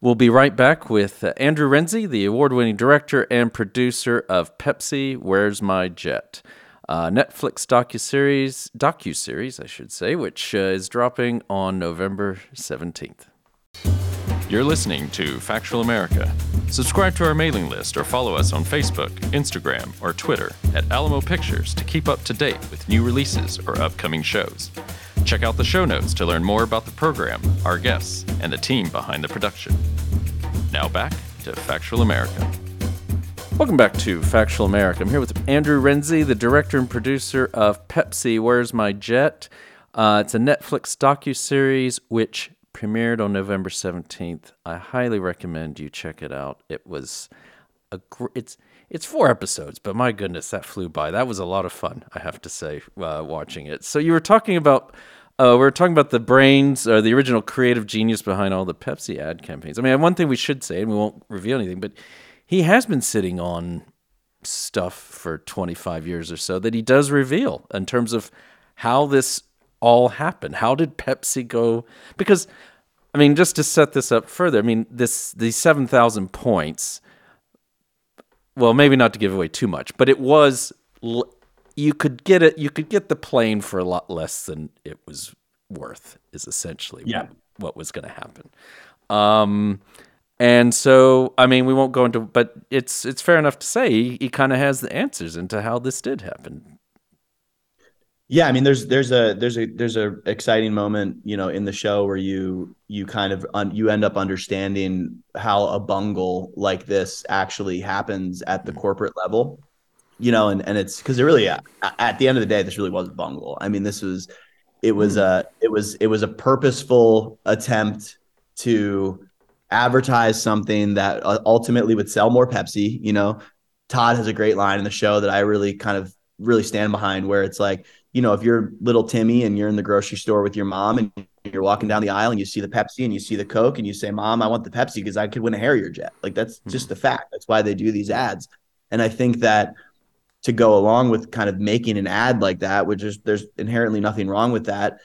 we'll 0.00 0.14
be 0.26 0.30
right 0.30 0.54
back 0.56 0.90
with 0.90 1.24
uh, 1.24 1.32
Andrew 1.36 1.68
Renzi, 1.68 2.08
the 2.08 2.24
award-winning 2.24 2.76
director 2.76 3.26
and 3.30 3.52
producer 3.52 4.24
of 4.28 4.56
Pepsi. 4.58 5.16
Where's 5.16 5.62
My 5.62 5.88
Jet? 5.88 6.42
Uh, 6.88 7.08
Netflix 7.10 7.64
docuseries, 7.66 8.70
docu-series, 8.76 9.58
I 9.58 9.66
should 9.66 9.90
say, 9.90 10.16
which 10.16 10.54
uh, 10.54 10.76
is 10.78 10.88
dropping 10.88 11.42
on 11.48 11.78
November 11.78 12.38
seventeenth. 12.52 13.26
You're 14.50 14.68
listening 14.74 15.08
to 15.10 15.40
Factual 15.40 15.80
America. 15.80 16.30
Subscribe 16.68 17.14
to 17.16 17.24
our 17.24 17.34
mailing 17.34 17.68
list 17.70 17.96
or 17.96 18.04
follow 18.04 18.34
us 18.34 18.52
on 18.52 18.64
Facebook, 18.64 19.10
Instagram, 19.32 19.88
or 20.02 20.12
Twitter 20.12 20.50
at 20.74 20.84
Alamo 20.90 21.20
Pictures 21.20 21.72
to 21.74 21.84
keep 21.84 22.08
up 22.08 22.22
to 22.24 22.34
date 22.34 22.60
with 22.70 22.86
new 22.88 23.02
releases 23.02 23.58
or 23.66 23.80
upcoming 23.80 24.22
shows. 24.22 24.70
Check 25.24 25.42
out 25.42 25.56
the 25.56 25.64
show 25.64 25.86
notes 25.86 26.12
to 26.14 26.26
learn 26.26 26.44
more 26.44 26.64
about 26.64 26.84
the 26.84 26.90
program, 26.90 27.40
our 27.64 27.78
guests, 27.78 28.26
and 28.42 28.52
the 28.52 28.58
team 28.58 28.90
behind 28.90 29.24
the 29.24 29.28
production. 29.28 29.74
Now 30.70 30.86
back 30.86 31.12
to 31.44 31.54
Factual 31.54 32.02
America. 32.02 32.50
Welcome 33.56 33.78
back 33.78 33.94
to 33.98 34.20
Factual 34.20 34.66
America. 34.66 35.02
I'm 35.02 35.08
here 35.08 35.20
with 35.20 35.48
Andrew 35.48 35.80
Renzi, 35.80 36.26
the 36.26 36.34
director 36.34 36.76
and 36.76 36.90
producer 36.90 37.48
of 37.54 37.88
Pepsi 37.88 38.38
Where's 38.38 38.74
My 38.74 38.92
Jet? 38.92 39.48
Uh, 39.94 40.22
it's 40.24 40.34
a 40.34 40.38
Netflix 40.38 40.94
docu-series 40.94 42.00
which 42.08 42.50
premiered 42.74 43.20
on 43.20 43.32
November 43.32 43.70
17th. 43.70 44.52
I 44.66 44.76
highly 44.76 45.18
recommend 45.18 45.80
you 45.80 45.88
check 45.88 46.22
it 46.22 46.32
out. 46.32 46.62
It 46.68 46.86
was 46.86 47.30
a 47.90 48.00
gr- 48.10 48.26
it's 48.34 48.58
it's 48.94 49.04
four 49.04 49.28
episodes, 49.28 49.80
but 49.80 49.96
my 49.96 50.12
goodness, 50.12 50.50
that 50.50 50.64
flew 50.64 50.88
by. 50.88 51.10
That 51.10 51.26
was 51.26 51.40
a 51.40 51.44
lot 51.44 51.66
of 51.66 51.72
fun, 51.72 52.04
I 52.12 52.20
have 52.20 52.40
to 52.42 52.48
say, 52.48 52.80
uh, 52.96 53.24
watching 53.26 53.66
it. 53.66 53.82
So 53.82 53.98
you 53.98 54.12
were 54.12 54.20
talking 54.20 54.56
about 54.56 54.94
uh, 55.36 55.50
we 55.50 55.58
were 55.58 55.72
talking 55.72 55.92
about 55.92 56.10
the 56.10 56.20
brains 56.20 56.86
or 56.86 57.02
the 57.02 57.12
original 57.12 57.42
creative 57.42 57.86
genius 57.86 58.22
behind 58.22 58.54
all 58.54 58.64
the 58.64 58.74
Pepsi 58.74 59.18
ad 59.18 59.42
campaigns. 59.42 59.80
I 59.80 59.82
mean, 59.82 60.00
one 60.00 60.14
thing 60.14 60.28
we 60.28 60.36
should 60.36 60.62
say, 60.62 60.80
and 60.80 60.92
we 60.92 60.96
won't 60.96 61.24
reveal 61.28 61.58
anything, 61.58 61.80
but 61.80 61.90
he 62.46 62.62
has 62.62 62.86
been 62.86 63.00
sitting 63.00 63.40
on 63.40 63.82
stuff 64.44 64.94
for 64.94 65.38
25 65.38 66.06
years 66.06 66.30
or 66.30 66.36
so 66.36 66.60
that 66.60 66.72
he 66.72 66.80
does 66.80 67.10
reveal 67.10 67.66
in 67.74 67.86
terms 67.86 68.12
of 68.12 68.30
how 68.76 69.06
this 69.06 69.42
all 69.80 70.10
happened. 70.10 70.54
How 70.56 70.76
did 70.76 70.96
Pepsi 70.96 71.46
go? 71.48 71.84
Because, 72.16 72.46
I 73.12 73.18
mean, 73.18 73.34
just 73.34 73.56
to 73.56 73.64
set 73.64 73.92
this 73.92 74.12
up 74.12 74.30
further, 74.30 74.60
I 74.60 74.62
mean, 74.62 74.86
this 74.88 75.32
these 75.32 75.56
7,000 75.56 76.30
points. 76.30 77.00
Well, 78.56 78.74
maybe 78.74 78.96
not 78.96 79.12
to 79.14 79.18
give 79.18 79.34
away 79.34 79.48
too 79.48 79.66
much, 79.66 79.96
but 79.96 80.08
it 80.08 80.20
was 80.20 80.72
you 81.76 81.92
could 81.92 82.24
get 82.24 82.42
it. 82.42 82.56
You 82.58 82.70
could 82.70 82.88
get 82.88 83.08
the 83.08 83.16
plane 83.16 83.60
for 83.60 83.78
a 83.78 83.84
lot 83.84 84.08
less 84.08 84.46
than 84.46 84.70
it 84.84 84.98
was 85.06 85.34
worth. 85.68 86.18
Is 86.32 86.46
essentially 86.46 87.02
Yeah. 87.06 87.22
what, 87.22 87.30
what 87.58 87.76
was 87.76 87.90
going 87.92 88.04
to 88.06 88.12
happen. 88.14 88.50
Um, 89.10 89.80
and 90.38 90.74
so, 90.74 91.34
I 91.38 91.46
mean, 91.46 91.64
we 91.66 91.74
won't 91.74 91.92
go 91.92 92.04
into, 92.04 92.20
but 92.20 92.54
it's 92.70 93.04
it's 93.04 93.22
fair 93.22 93.38
enough 93.38 93.58
to 93.60 93.66
say 93.66 93.90
he, 93.90 94.18
he 94.20 94.28
kind 94.28 94.52
of 94.52 94.58
has 94.58 94.80
the 94.80 94.92
answers 94.92 95.36
into 95.36 95.62
how 95.62 95.78
this 95.78 96.00
did 96.00 96.20
happen. 96.22 96.73
Yeah, 98.28 98.48
I 98.48 98.52
mean, 98.52 98.64
there's 98.64 98.86
there's 98.86 99.12
a 99.12 99.34
there's 99.34 99.58
a 99.58 99.66
there's 99.66 99.96
a 99.96 100.16
exciting 100.24 100.72
moment, 100.72 101.18
you 101.24 101.36
know, 101.36 101.48
in 101.48 101.66
the 101.66 101.72
show 101.72 102.06
where 102.06 102.16
you 102.16 102.74
you 102.88 103.04
kind 103.04 103.34
of 103.34 103.46
un, 103.52 103.74
you 103.74 103.90
end 103.90 104.02
up 104.02 104.16
understanding 104.16 105.22
how 105.36 105.66
a 105.66 105.78
bungle 105.78 106.50
like 106.56 106.86
this 106.86 107.24
actually 107.28 107.80
happens 107.80 108.42
at 108.42 108.64
the 108.64 108.72
corporate 108.72 109.12
level, 109.16 109.60
you 110.18 110.32
know, 110.32 110.48
and 110.48 110.66
and 110.66 110.78
it's 110.78 110.98
because 110.98 111.18
it 111.18 111.22
really 111.24 111.48
at, 111.48 111.62
at 111.98 112.18
the 112.18 112.26
end 112.26 112.38
of 112.38 112.42
the 112.42 112.46
day, 112.46 112.62
this 112.62 112.78
really 112.78 112.90
was 112.90 113.08
a 113.08 113.12
bungle. 113.12 113.58
I 113.60 113.68
mean, 113.68 113.82
this 113.82 114.00
was 114.00 114.28
it 114.80 114.92
was 114.92 115.18
a 115.18 115.44
it 115.60 115.70
was 115.70 115.94
it 115.96 116.06
was 116.06 116.22
a 116.22 116.28
purposeful 116.28 117.38
attempt 117.44 118.18
to 118.56 119.28
advertise 119.70 120.40
something 120.42 120.94
that 120.94 121.24
uh, 121.26 121.40
ultimately 121.44 121.94
would 121.94 122.10
sell 122.10 122.30
more 122.30 122.46
Pepsi. 122.46 122.98
You 123.02 123.12
know, 123.12 123.40
Todd 123.90 124.16
has 124.16 124.28
a 124.28 124.32
great 124.32 124.56
line 124.56 124.78
in 124.78 124.84
the 124.84 124.90
show 124.90 125.20
that 125.20 125.30
I 125.30 125.40
really 125.40 125.74
kind 125.74 125.98
of 125.98 126.14
really 126.38 126.62
stand 126.62 126.90
behind, 126.90 127.28
where 127.28 127.42
it's 127.42 127.60
like, 127.60 127.86
you 128.14 128.22
know, 128.22 128.32
if 128.32 128.42
you're 128.42 128.72
little 128.80 129.02
Timmy 129.04 129.42
and 129.42 129.58
you're 129.58 129.68
in 129.68 129.76
the 129.76 129.82
grocery 129.82 130.16
store 130.16 130.42
with 130.42 130.54
your 130.54 130.64
mom 130.64 130.98
and 130.98 131.12
you're 131.42 131.64
walking 131.64 131.88
down 131.88 132.00
the 132.00 132.10
aisle 132.10 132.30
and 132.30 132.38
you 132.38 132.46
see 132.46 132.60
the 132.60 132.68
Pepsi 132.68 133.04
and 133.04 133.12
you 133.12 133.18
see 133.18 133.34
the 133.34 133.44
Coke 133.44 133.76
and 133.78 133.86
you 133.86 133.92
say, 133.92 134.12
"Mom, 134.12 134.40
I 134.40 134.46
want 134.46 134.62
the 134.62 134.70
Pepsi 134.70 134.96
because 134.96 135.16
I 135.16 135.26
could 135.26 135.42
win 135.42 135.52
a 135.52 135.58
Harrier 135.58 135.90
jet." 135.90 136.12
Like 136.22 136.34
that's 136.34 136.58
hmm. 136.58 136.70
just 136.70 136.88
the 136.88 136.96
fact. 136.96 137.32
That's 137.32 137.48
why 137.48 137.60
they 137.60 137.74
do 137.74 137.90
these 137.90 138.10
ads. 138.10 138.48
And 138.92 139.02
I 139.02 139.08
think 139.08 139.40
that 139.40 139.74
to 140.42 140.52
go 140.52 140.78
along 140.78 141.10
with 141.10 141.32
kind 141.32 141.48
of 141.48 141.58
making 141.58 141.98
an 141.98 142.06
ad 142.06 142.40
like 142.40 142.60
that, 142.60 142.86
which 142.86 143.02
is 143.02 143.18
there's 143.24 143.46
inherently 143.58 144.00
nothing 144.00 144.28
wrong 144.28 144.52
with 144.52 144.66
that. 144.66 145.00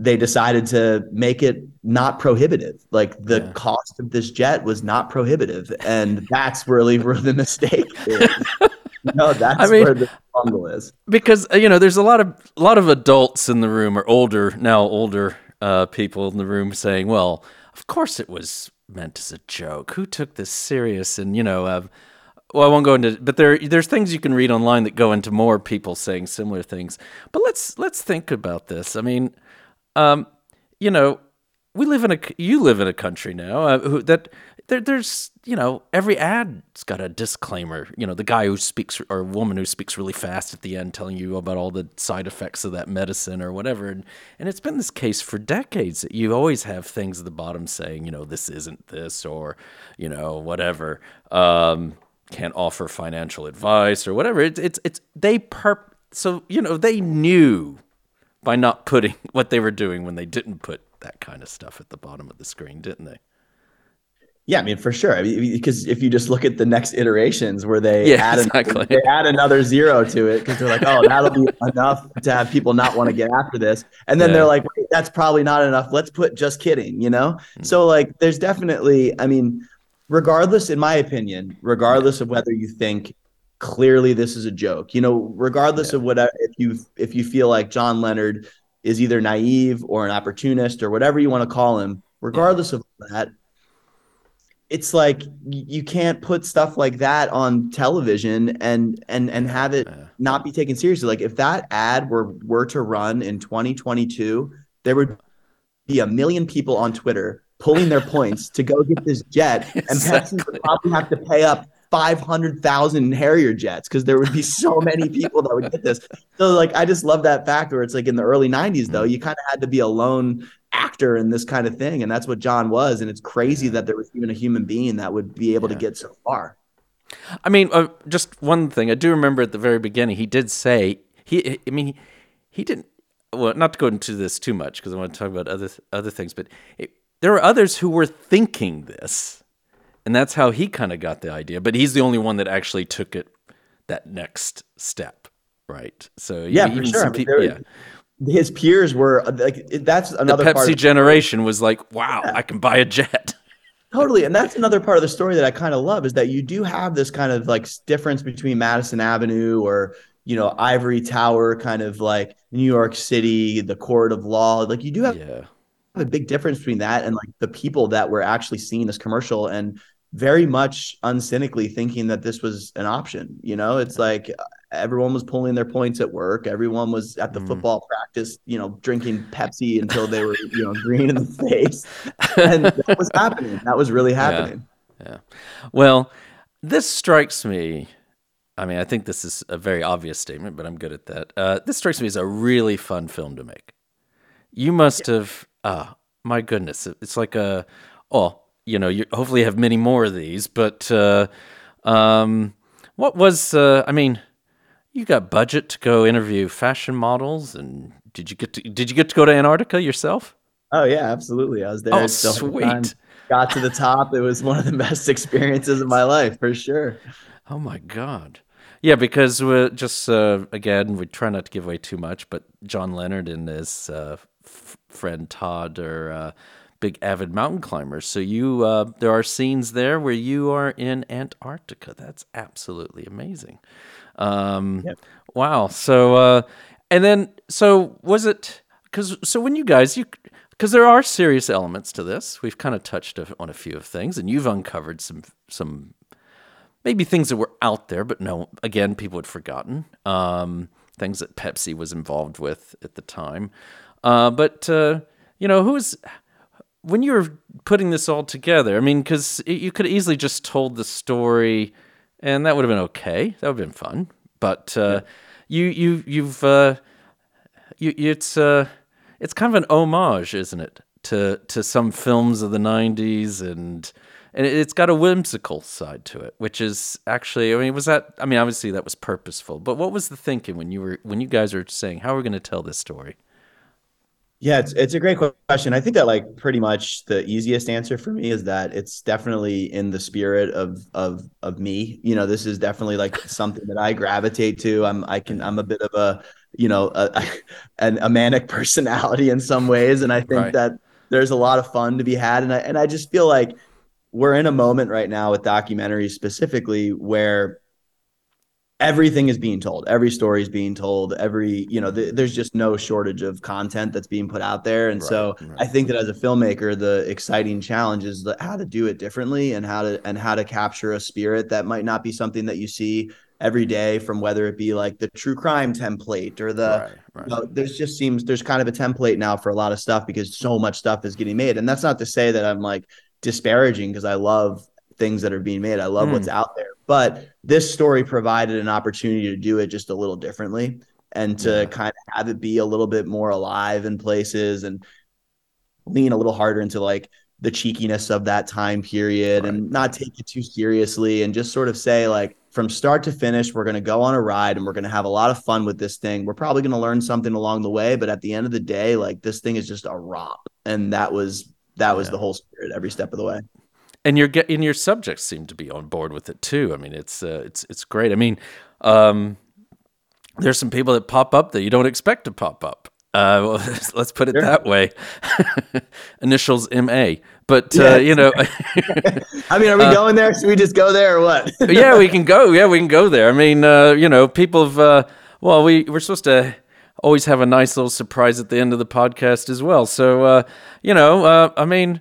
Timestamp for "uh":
11.52-11.56, 15.60-15.86, 21.66-21.82, 33.62-33.78, 127.72-127.88, 191.36-191.60, 200.90-201.28, 203.54-203.84, 220.08-220.46, 223.90-224.16, 226.12-226.32, 228.64-228.92, 236.16-236.42, 254.02-254.30, 254.68-255.00, 264.76-264.80, 266.44-266.76, 268.36-268.68, 367.22-367.42, 373.14-373.40, 377.94-377.96, 379.84-379.92, 383.64-383.92, 384.78-385.02, 390.24-390.42, 391.24-391.52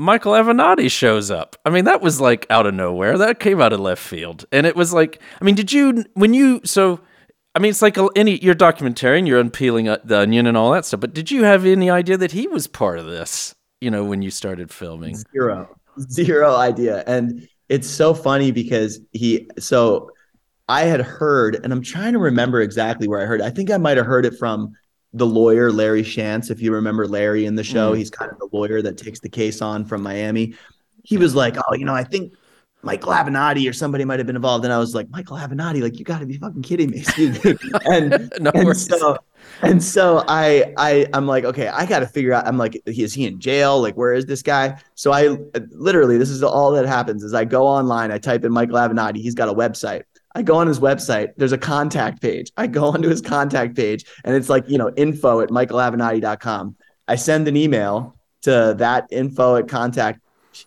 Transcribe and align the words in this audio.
Michael 0.00 0.32
Avenatti 0.32 0.90
shows 0.90 1.30
up. 1.30 1.56
I 1.66 1.70
mean, 1.70 1.84
that 1.84 2.00
was 2.00 2.22
like 2.22 2.46
out 2.48 2.66
of 2.66 2.72
nowhere. 2.72 3.18
That 3.18 3.38
came 3.38 3.60
out 3.60 3.74
of 3.74 3.80
left 3.80 4.02
field, 4.02 4.46
and 4.50 4.66
it 4.66 4.74
was 4.74 4.94
like, 4.94 5.20
I 5.40 5.44
mean, 5.44 5.54
did 5.54 5.72
you 5.72 6.06
when 6.14 6.32
you 6.32 6.62
so 6.64 7.00
I 7.54 7.58
mean, 7.58 7.68
it's 7.68 7.82
like 7.82 7.98
any 8.16 8.38
you're 8.38 8.54
documentarian, 8.54 9.26
you're 9.26 9.38
unpeeling 9.38 9.88
uh, 9.88 9.98
the 10.02 10.20
onion 10.20 10.46
and 10.46 10.56
all 10.56 10.72
that 10.72 10.86
stuff. 10.86 11.00
But 11.00 11.12
did 11.12 11.30
you 11.30 11.44
have 11.44 11.66
any 11.66 11.90
idea 11.90 12.16
that 12.16 12.32
he 12.32 12.48
was 12.48 12.66
part 12.66 12.98
of 12.98 13.04
this? 13.04 13.54
You 13.82 13.90
know, 13.90 14.02
when 14.02 14.22
you 14.22 14.30
started 14.30 14.70
filming, 14.72 15.16
zero, 15.32 15.68
zero 16.10 16.54
idea. 16.56 17.04
And 17.06 17.46
it's 17.68 17.88
so 17.88 18.14
funny 18.14 18.52
because 18.52 19.00
he. 19.12 19.48
So 19.58 20.10
I 20.66 20.84
had 20.84 21.02
heard, 21.02 21.56
and 21.62 21.74
I'm 21.74 21.82
trying 21.82 22.14
to 22.14 22.18
remember 22.18 22.62
exactly 22.62 23.06
where 23.06 23.20
I 23.20 23.26
heard. 23.26 23.40
It. 23.40 23.44
I 23.44 23.50
think 23.50 23.70
I 23.70 23.76
might 23.76 23.98
have 23.98 24.06
heard 24.06 24.24
it 24.24 24.38
from 24.38 24.72
the 25.12 25.26
lawyer 25.26 25.72
Larry 25.72 26.02
Shantz. 26.02 26.50
If 26.50 26.60
you 26.60 26.72
remember 26.72 27.06
Larry 27.06 27.46
in 27.46 27.54
the 27.54 27.64
show, 27.64 27.92
mm. 27.92 27.98
he's 27.98 28.10
kind 28.10 28.30
of 28.30 28.38
the 28.38 28.48
lawyer 28.52 28.82
that 28.82 28.96
takes 28.96 29.20
the 29.20 29.28
case 29.28 29.60
on 29.60 29.84
from 29.84 30.02
Miami. 30.02 30.54
He 31.02 31.16
was 31.16 31.34
like, 31.34 31.56
"Oh, 31.56 31.74
you 31.74 31.84
know, 31.84 31.94
I 31.94 32.04
think 32.04 32.32
Michael 32.82 33.12
Avenatti 33.12 33.68
or 33.68 33.72
somebody 33.72 34.04
might 34.04 34.18
have 34.18 34.26
been 34.26 34.36
involved. 34.36 34.64
And 34.64 34.72
I 34.72 34.78
was 34.78 34.94
like, 34.94 35.08
Michael 35.10 35.36
Avenatti, 35.36 35.82
like 35.82 35.98
you 35.98 36.04
got 36.04 36.20
to 36.20 36.26
be 36.26 36.38
fucking 36.38 36.62
kidding 36.62 36.90
me, 36.90 37.04
and, 37.86 38.32
no 38.40 38.50
and 38.54 38.76
so 38.76 39.18
and 39.62 39.82
so 39.82 40.24
I 40.28 40.72
I 40.78 41.06
I'm 41.12 41.26
like, 41.26 41.44
okay, 41.44 41.68
I 41.68 41.84
got 41.86 42.00
to 42.00 42.06
figure 42.06 42.32
out. 42.32 42.46
I'm 42.46 42.56
like, 42.56 42.80
is 42.86 43.12
he 43.12 43.26
in 43.26 43.38
jail? 43.38 43.80
Like, 43.80 43.96
where 43.96 44.12
is 44.12 44.26
this 44.26 44.42
guy? 44.42 44.80
So 44.94 45.12
I 45.12 45.36
literally, 45.72 46.16
this 46.16 46.30
is 46.30 46.42
all 46.42 46.72
that 46.72 46.86
happens 46.86 47.22
is 47.22 47.34
I 47.34 47.44
go 47.44 47.66
online, 47.66 48.10
I 48.10 48.18
type 48.18 48.44
in 48.44 48.52
Michael 48.52 48.76
Avenatti. 48.76 49.18
He's 49.18 49.34
got 49.34 49.48
a 49.48 49.54
website. 49.54 50.02
I 50.34 50.42
go 50.42 50.56
on 50.56 50.66
his 50.66 50.80
website. 50.80 51.32
There's 51.36 51.52
a 51.52 51.58
contact 51.58 52.22
page. 52.22 52.50
I 52.56 52.66
go 52.66 52.84
onto 52.92 53.08
his 53.08 53.20
contact 53.20 53.76
page, 53.76 54.04
and 54.24 54.34
it's 54.34 54.48
like 54.48 54.68
you 54.68 54.78
know 54.78 54.92
info 54.96 55.40
at 55.40 55.50
michaelavenatti.com. 55.50 56.76
I 57.08 57.16
send 57.16 57.48
an 57.48 57.56
email 57.56 58.16
to 58.42 58.74
that 58.78 59.06
info 59.10 59.56
at 59.56 59.68
contact 59.68 60.20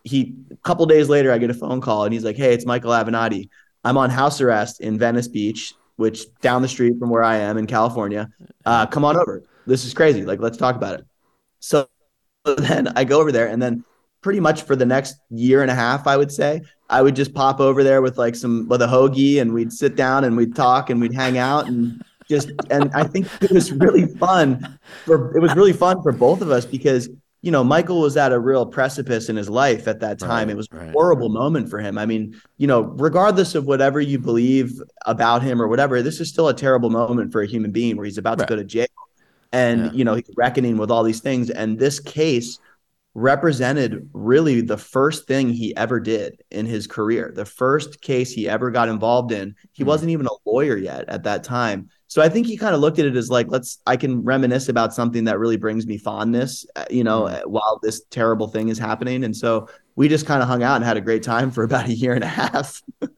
he 0.03 0.35
a 0.51 0.55
couple 0.57 0.85
days 0.85 1.09
later 1.09 1.31
I 1.31 1.37
get 1.37 1.49
a 1.49 1.53
phone 1.53 1.81
call 1.81 2.05
and 2.05 2.13
he's 2.13 2.23
like, 2.23 2.35
"Hey, 2.35 2.53
it's 2.53 2.65
Michael 2.65 2.91
Avenatti. 2.91 3.49
I'm 3.83 3.97
on 3.97 4.09
house 4.09 4.39
arrest 4.41 4.81
in 4.81 4.97
Venice 4.97 5.27
Beach, 5.27 5.73
which 5.97 6.33
down 6.41 6.61
the 6.61 6.67
street 6.67 6.97
from 6.99 7.09
where 7.09 7.23
I 7.23 7.37
am 7.37 7.57
in 7.57 7.67
California. 7.67 8.29
Uh, 8.65 8.85
come 8.85 9.03
on 9.05 9.17
over. 9.17 9.43
This 9.67 9.85
is 9.85 9.93
crazy. 9.93 10.25
Like, 10.25 10.39
let's 10.39 10.57
talk 10.57 10.75
about 10.75 10.99
it." 10.99 11.05
So 11.59 11.87
then 12.57 12.89
I 12.95 13.03
go 13.03 13.19
over 13.19 13.31
there, 13.31 13.47
and 13.47 13.61
then 13.61 13.83
pretty 14.21 14.39
much 14.39 14.63
for 14.63 14.75
the 14.75 14.85
next 14.85 15.15
year 15.29 15.61
and 15.61 15.69
a 15.69 15.75
half, 15.75 16.07
I 16.07 16.15
would 16.15 16.31
say, 16.31 16.61
I 16.89 17.01
would 17.01 17.15
just 17.15 17.33
pop 17.33 17.59
over 17.59 17.83
there 17.83 18.01
with 18.01 18.17
like 18.17 18.35
some 18.35 18.67
with 18.67 18.81
a 18.81 18.87
hoagie, 18.87 19.41
and 19.41 19.53
we'd 19.53 19.73
sit 19.73 19.95
down 19.95 20.23
and 20.23 20.37
we'd 20.37 20.55
talk 20.55 20.89
and 20.89 21.01
we'd 21.01 21.13
hang 21.13 21.37
out 21.37 21.67
and 21.67 22.03
just 22.29 22.51
and 22.69 22.91
I 22.93 23.03
think 23.03 23.27
it 23.41 23.51
was 23.51 23.71
really 23.71 24.07
fun 24.07 24.79
for 25.05 25.35
it 25.35 25.41
was 25.41 25.55
really 25.55 25.73
fun 25.73 26.01
for 26.01 26.11
both 26.11 26.41
of 26.41 26.51
us 26.51 26.65
because 26.65 27.09
you 27.43 27.51
know, 27.51 27.61
Michael 27.61 27.99
was 27.99 28.15
at 28.15 28.31
a 28.31 28.39
real 28.39 28.65
precipice 28.65 29.27
in 29.27 29.35
his 29.35 29.49
life 29.49 29.85
at 29.89 29.99
that 29.99 30.17
time. 30.17 30.47
Right, 30.47 30.53
it 30.53 30.55
was 30.55 30.69
a 30.71 30.91
horrible 30.93 31.27
moment 31.27 31.69
for 31.69 31.77
him. 31.79 31.97
I 31.97 32.05
mean, 32.05 32.39
you 32.57 32.67
know, 32.67 32.83
regardless 32.83 33.53
of 33.53 33.65
whatever 33.65 33.99
you 33.99 34.17
believe 34.17 34.81
about 35.05 35.43
him 35.43 35.61
or 35.61 35.67
whatever, 35.67 36.01
this 36.01 36.21
is 36.21 36.29
still 36.29 36.47
a 36.47 36.53
terrible 36.53 36.89
moment 36.89 37.33
for 37.33 37.41
a 37.41 37.45
human 37.45 37.71
being 37.71 37.97
where 37.97 38.05
he's 38.05 38.17
about 38.17 38.39
right. 38.39 38.47
to 38.47 38.49
go 38.49 38.55
to 38.55 38.63
jail. 38.63 38.87
And, 39.51 39.87
yeah. 39.87 39.91
you 39.91 40.05
know, 40.05 40.15
he's 40.15 40.29
reckoning 40.37 40.77
with 40.77 40.89
all 40.89 41.03
these 41.03 41.19
things. 41.19 41.49
And 41.49 41.77
this 41.77 41.99
case 41.99 42.59
represented 43.15 44.09
really 44.13 44.61
the 44.61 44.77
first 44.77 45.27
thing 45.27 45.49
he 45.49 45.75
ever 45.75 45.99
did 45.99 46.41
in 46.49 46.65
his 46.65 46.87
career, 46.87 47.31
the 47.35 47.45
first 47.45 48.01
case 48.01 48.31
he 48.31 48.49
ever 48.49 48.71
got 48.71 48.89
involved 48.89 49.31
in. 49.31 49.55
He 49.71 49.83
mm-hmm. 49.83 49.89
wasn't 49.89 50.11
even 50.11 50.25
a 50.25 50.49
lawyer 50.49 50.77
yet 50.77 51.07
at 51.09 51.23
that 51.23 51.43
time. 51.43 51.89
So 52.07 52.21
I 52.21 52.29
think 52.29 52.47
he 52.47 52.57
kind 52.57 52.73
of 52.73 52.81
looked 52.81 52.99
at 52.99 53.05
it 53.05 53.15
as 53.15 53.29
like, 53.29 53.47
let's, 53.49 53.79
I 53.85 53.97
can 53.97 54.23
reminisce 54.23 54.67
about 54.67 54.93
something 54.93 55.25
that 55.25 55.39
really 55.39 55.57
brings 55.57 55.85
me 55.85 55.97
fondness, 55.97 56.65
uh, 56.75 56.85
you 56.89 57.03
know, 57.03 57.23
mm-hmm. 57.23 57.49
while 57.49 57.79
this 57.83 58.03
terrible 58.09 58.47
thing 58.47 58.69
is 58.69 58.79
happening. 58.79 59.23
And 59.23 59.35
so 59.35 59.67
we 59.95 60.07
just 60.07 60.25
kind 60.25 60.41
of 60.41 60.47
hung 60.47 60.63
out 60.63 60.77
and 60.77 60.85
had 60.85 60.97
a 60.97 61.01
great 61.01 61.23
time 61.23 61.51
for 61.51 61.63
about 61.63 61.87
a 61.87 61.93
year 61.93 62.13
and 62.13 62.23
a 62.23 62.27
half. 62.27 62.81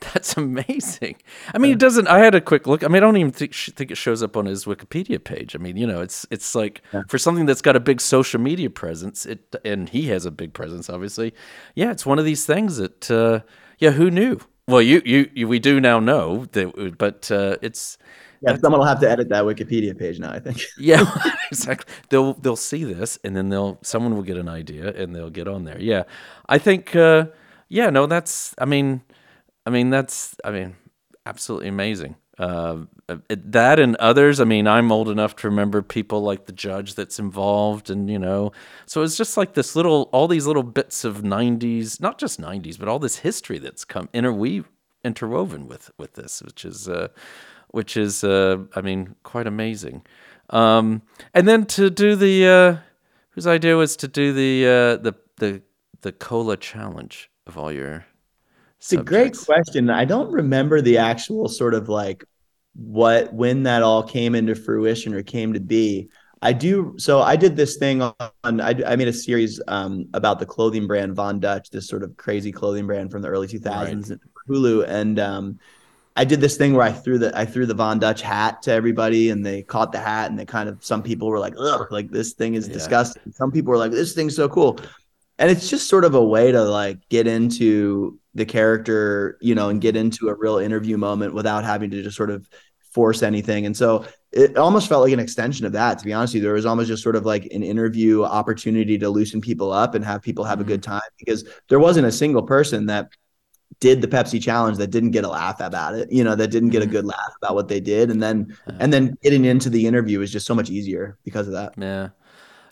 That's 0.14 0.36
amazing. 0.36 1.16
I 1.54 1.58
mean, 1.58 1.72
it 1.72 1.78
doesn't. 1.78 2.08
I 2.08 2.20
had 2.20 2.34
a 2.34 2.40
quick 2.40 2.66
look. 2.66 2.82
I 2.82 2.88
mean, 2.88 2.96
I 2.96 3.00
don't 3.00 3.16
even 3.16 3.32
think, 3.32 3.54
think 3.54 3.90
it 3.90 3.96
shows 3.96 4.22
up 4.22 4.36
on 4.36 4.46
his 4.46 4.64
Wikipedia 4.64 5.22
page. 5.22 5.54
I 5.54 5.58
mean, 5.58 5.76
you 5.76 5.86
know, 5.86 6.00
it's 6.00 6.26
it's 6.30 6.54
like 6.54 6.82
yeah. 6.92 7.02
for 7.08 7.18
something 7.18 7.46
that's 7.46 7.62
got 7.62 7.76
a 7.76 7.80
big 7.80 8.00
social 8.00 8.40
media 8.40 8.70
presence. 8.70 9.26
It 9.26 9.54
and 9.64 9.88
he 9.88 10.08
has 10.08 10.24
a 10.24 10.30
big 10.30 10.54
presence, 10.54 10.88
obviously. 10.88 11.34
Yeah, 11.74 11.90
it's 11.90 12.06
one 12.06 12.18
of 12.18 12.24
these 12.24 12.46
things 12.46 12.76
that. 12.78 13.10
Uh, 13.10 13.40
yeah, 13.78 13.92
who 13.92 14.10
knew? 14.10 14.38
Well, 14.68 14.82
you, 14.82 15.02
you, 15.04 15.30
you 15.34 15.48
we 15.48 15.58
do 15.58 15.80
now 15.80 15.98
know 15.98 16.44
that, 16.52 16.94
but 16.98 17.30
uh, 17.30 17.56
it's 17.62 17.98
yeah, 18.42 18.56
someone 18.56 18.80
will 18.80 18.86
have 18.86 19.00
to 19.00 19.10
edit 19.10 19.28
that 19.30 19.44
Wikipedia 19.44 19.98
page 19.98 20.18
now. 20.18 20.30
I 20.30 20.38
think. 20.38 20.60
yeah, 20.78 21.10
exactly. 21.50 21.92
They'll 22.08 22.34
they'll 22.34 22.56
see 22.56 22.84
this, 22.84 23.18
and 23.24 23.34
then 23.34 23.48
they'll 23.48 23.78
someone 23.82 24.14
will 24.14 24.22
get 24.22 24.36
an 24.36 24.48
idea, 24.48 24.92
and 24.94 25.14
they'll 25.14 25.30
get 25.30 25.48
on 25.48 25.64
there. 25.64 25.80
Yeah, 25.80 26.04
I 26.48 26.58
think. 26.58 26.94
Uh, 26.94 27.26
yeah, 27.68 27.90
no, 27.90 28.06
that's. 28.06 28.54
I 28.58 28.64
mean, 28.64 29.02
I 29.66 29.70
mean 29.70 29.90
that's. 29.90 30.36
I 30.44 30.50
mean, 30.50 30.76
absolutely 31.26 31.68
amazing. 31.68 32.16
Uh, 32.38 32.86
that 33.28 33.78
and 33.78 33.96
others. 33.96 34.40
I 34.40 34.44
mean, 34.44 34.66
I'm 34.66 34.90
old 34.90 35.10
enough 35.10 35.36
to 35.36 35.48
remember 35.48 35.82
people 35.82 36.22
like 36.22 36.46
the 36.46 36.52
judge 36.52 36.94
that's 36.94 37.18
involved, 37.18 37.90
and 37.90 38.08
you 38.08 38.18
know, 38.18 38.52
so 38.86 39.02
it's 39.02 39.16
just 39.16 39.36
like 39.36 39.54
this 39.54 39.76
little, 39.76 40.08
all 40.12 40.26
these 40.26 40.46
little 40.46 40.62
bits 40.62 41.04
of 41.04 41.22
'90s, 41.22 42.00
not 42.00 42.18
just 42.18 42.40
'90s, 42.40 42.78
but 42.78 42.88
all 42.88 42.98
this 42.98 43.18
history 43.18 43.58
that's 43.58 43.84
come 43.84 44.08
interweave, 44.14 44.68
interwoven 45.04 45.68
with 45.68 45.90
with 45.98 46.14
this, 46.14 46.42
which 46.42 46.64
is. 46.64 46.88
Uh, 46.88 47.08
which 47.72 47.96
is, 47.96 48.24
uh, 48.24 48.58
I 48.74 48.80
mean, 48.80 49.14
quite 49.22 49.46
amazing. 49.46 50.02
Um, 50.50 51.02
and 51.32 51.46
then 51.46 51.66
to 51.66 51.88
do 51.88 52.16
the, 52.16 52.46
uh, 52.46 52.76
whose 53.30 53.46
idea 53.46 53.76
was 53.76 53.96
to 53.98 54.08
do 54.08 54.32
the 54.32 54.66
uh, 54.66 54.96
the 54.96 55.14
the 55.36 55.62
the 56.00 56.12
cola 56.12 56.56
challenge 56.56 57.30
of 57.46 57.56
all 57.56 57.70
your. 57.70 58.06
It's 58.80 58.92
a 58.92 59.02
great 59.02 59.36
question. 59.36 59.90
I 59.90 60.06
don't 60.06 60.32
remember 60.32 60.80
the 60.80 60.96
actual 60.96 61.48
sort 61.48 61.74
of 61.74 61.90
like 61.90 62.24
what 62.74 63.32
when 63.32 63.64
that 63.64 63.82
all 63.82 64.02
came 64.02 64.34
into 64.34 64.54
fruition 64.54 65.12
or 65.12 65.22
came 65.22 65.52
to 65.52 65.60
be. 65.60 66.08
I 66.40 66.54
do. 66.54 66.94
So 66.96 67.20
I 67.20 67.36
did 67.36 67.56
this 67.56 67.76
thing 67.76 68.00
on. 68.00 68.14
I, 68.42 68.74
I 68.86 68.96
made 68.96 69.08
a 69.08 69.12
series 69.12 69.60
um, 69.68 70.06
about 70.14 70.38
the 70.38 70.46
clothing 70.46 70.86
brand 70.86 71.14
Von 71.14 71.40
Dutch, 71.40 71.68
this 71.68 71.86
sort 71.86 72.02
of 72.02 72.16
crazy 72.16 72.50
clothing 72.50 72.86
brand 72.86 73.10
from 73.10 73.20
the 73.20 73.28
early 73.28 73.46
2000s, 73.46 74.10
right. 74.10 74.18
Hulu, 74.48 74.88
and 74.88 75.18
um, 75.18 75.58
I 76.16 76.24
did 76.24 76.40
this 76.40 76.56
thing 76.56 76.72
where 76.72 76.86
I 76.86 76.92
threw 76.92 77.18
the 77.18 77.38
I 77.38 77.44
threw 77.44 77.66
the 77.66 77.74
Von 77.74 77.98
Dutch 77.98 78.22
hat 78.22 78.62
to 78.62 78.72
everybody, 78.72 79.28
and 79.28 79.44
they 79.44 79.62
caught 79.62 79.92
the 79.92 79.98
hat, 79.98 80.30
and 80.30 80.38
they 80.38 80.46
kind 80.46 80.70
of 80.70 80.82
some 80.82 81.02
people 81.02 81.28
were 81.28 81.38
like, 81.38 81.54
"Ugh, 81.58 81.86
like 81.90 82.10
this 82.10 82.32
thing 82.32 82.54
is 82.54 82.66
yeah. 82.66 82.74
disgusting." 82.74 83.32
Some 83.32 83.52
people 83.52 83.70
were 83.70 83.78
like, 83.78 83.92
"This 83.92 84.14
thing's 84.14 84.34
so 84.34 84.48
cool," 84.48 84.80
and 85.40 85.50
it's 85.50 85.70
just 85.70 85.88
sort 85.88 86.04
of 86.04 86.14
a 86.14 86.24
way 86.24 86.52
to 86.52 86.62
like 86.62 87.08
get 87.08 87.26
into 87.26 88.20
the 88.34 88.44
character, 88.44 89.38
you 89.40 89.54
know, 89.54 89.70
and 89.70 89.80
get 89.80 89.96
into 89.96 90.28
a 90.28 90.34
real 90.34 90.58
interview 90.58 90.98
moment 90.98 91.34
without 91.34 91.64
having 91.64 91.90
to 91.90 92.02
just 92.02 92.16
sort 92.16 92.30
of 92.30 92.46
force 92.92 93.22
anything. 93.22 93.64
And 93.64 93.76
so 93.76 94.04
it 94.32 94.58
almost 94.58 94.88
felt 94.88 95.02
like 95.02 95.14
an 95.14 95.18
extension 95.18 95.64
of 95.64 95.72
that. 95.72 95.98
To 95.98 96.04
be 96.04 96.12
honest 96.12 96.34
with 96.34 96.42
you, 96.42 96.46
there 96.46 96.54
was 96.54 96.66
almost 96.66 96.88
just 96.88 97.02
sort 97.02 97.16
of 97.16 97.24
like 97.24 97.46
an 97.46 97.62
interview 97.62 98.22
opportunity 98.22 98.98
to 98.98 99.08
loosen 99.08 99.40
people 99.40 99.72
up 99.72 99.94
and 99.94 100.04
have 100.04 100.20
people 100.20 100.44
have 100.44 100.58
mm-hmm. 100.58 100.68
a 100.68 100.72
good 100.72 100.82
time 100.82 101.00
because 101.18 101.48
there 101.68 101.80
wasn't 101.80 102.06
a 102.06 102.12
single 102.12 102.42
person 102.42 102.86
that 102.86 103.08
did 103.78 104.02
the 104.02 104.08
Pepsi 104.08 104.42
challenge 104.42 104.76
that 104.76 104.90
didn't 104.90 105.12
get 105.12 105.24
a 105.24 105.28
laugh 105.28 105.60
about 105.60 105.94
it, 105.94 106.12
you 106.12 106.22
know, 106.22 106.34
that 106.34 106.48
didn't 106.48 106.68
get 106.68 106.82
a 106.82 106.84
mm-hmm. 106.84 106.92
good 106.92 107.06
laugh 107.06 107.32
about 107.40 107.54
what 107.54 107.68
they 107.68 107.80
did. 107.80 108.10
And 108.10 108.22
then 108.22 108.54
and 108.78 108.92
then 108.92 109.16
getting 109.22 109.46
into 109.46 109.70
the 109.70 109.86
interview 109.86 110.20
is 110.20 110.30
just 110.30 110.46
so 110.46 110.54
much 110.54 110.68
easier 110.68 111.16
because 111.24 111.46
of 111.46 111.54
that. 111.54 111.72
Yeah. 111.78 112.10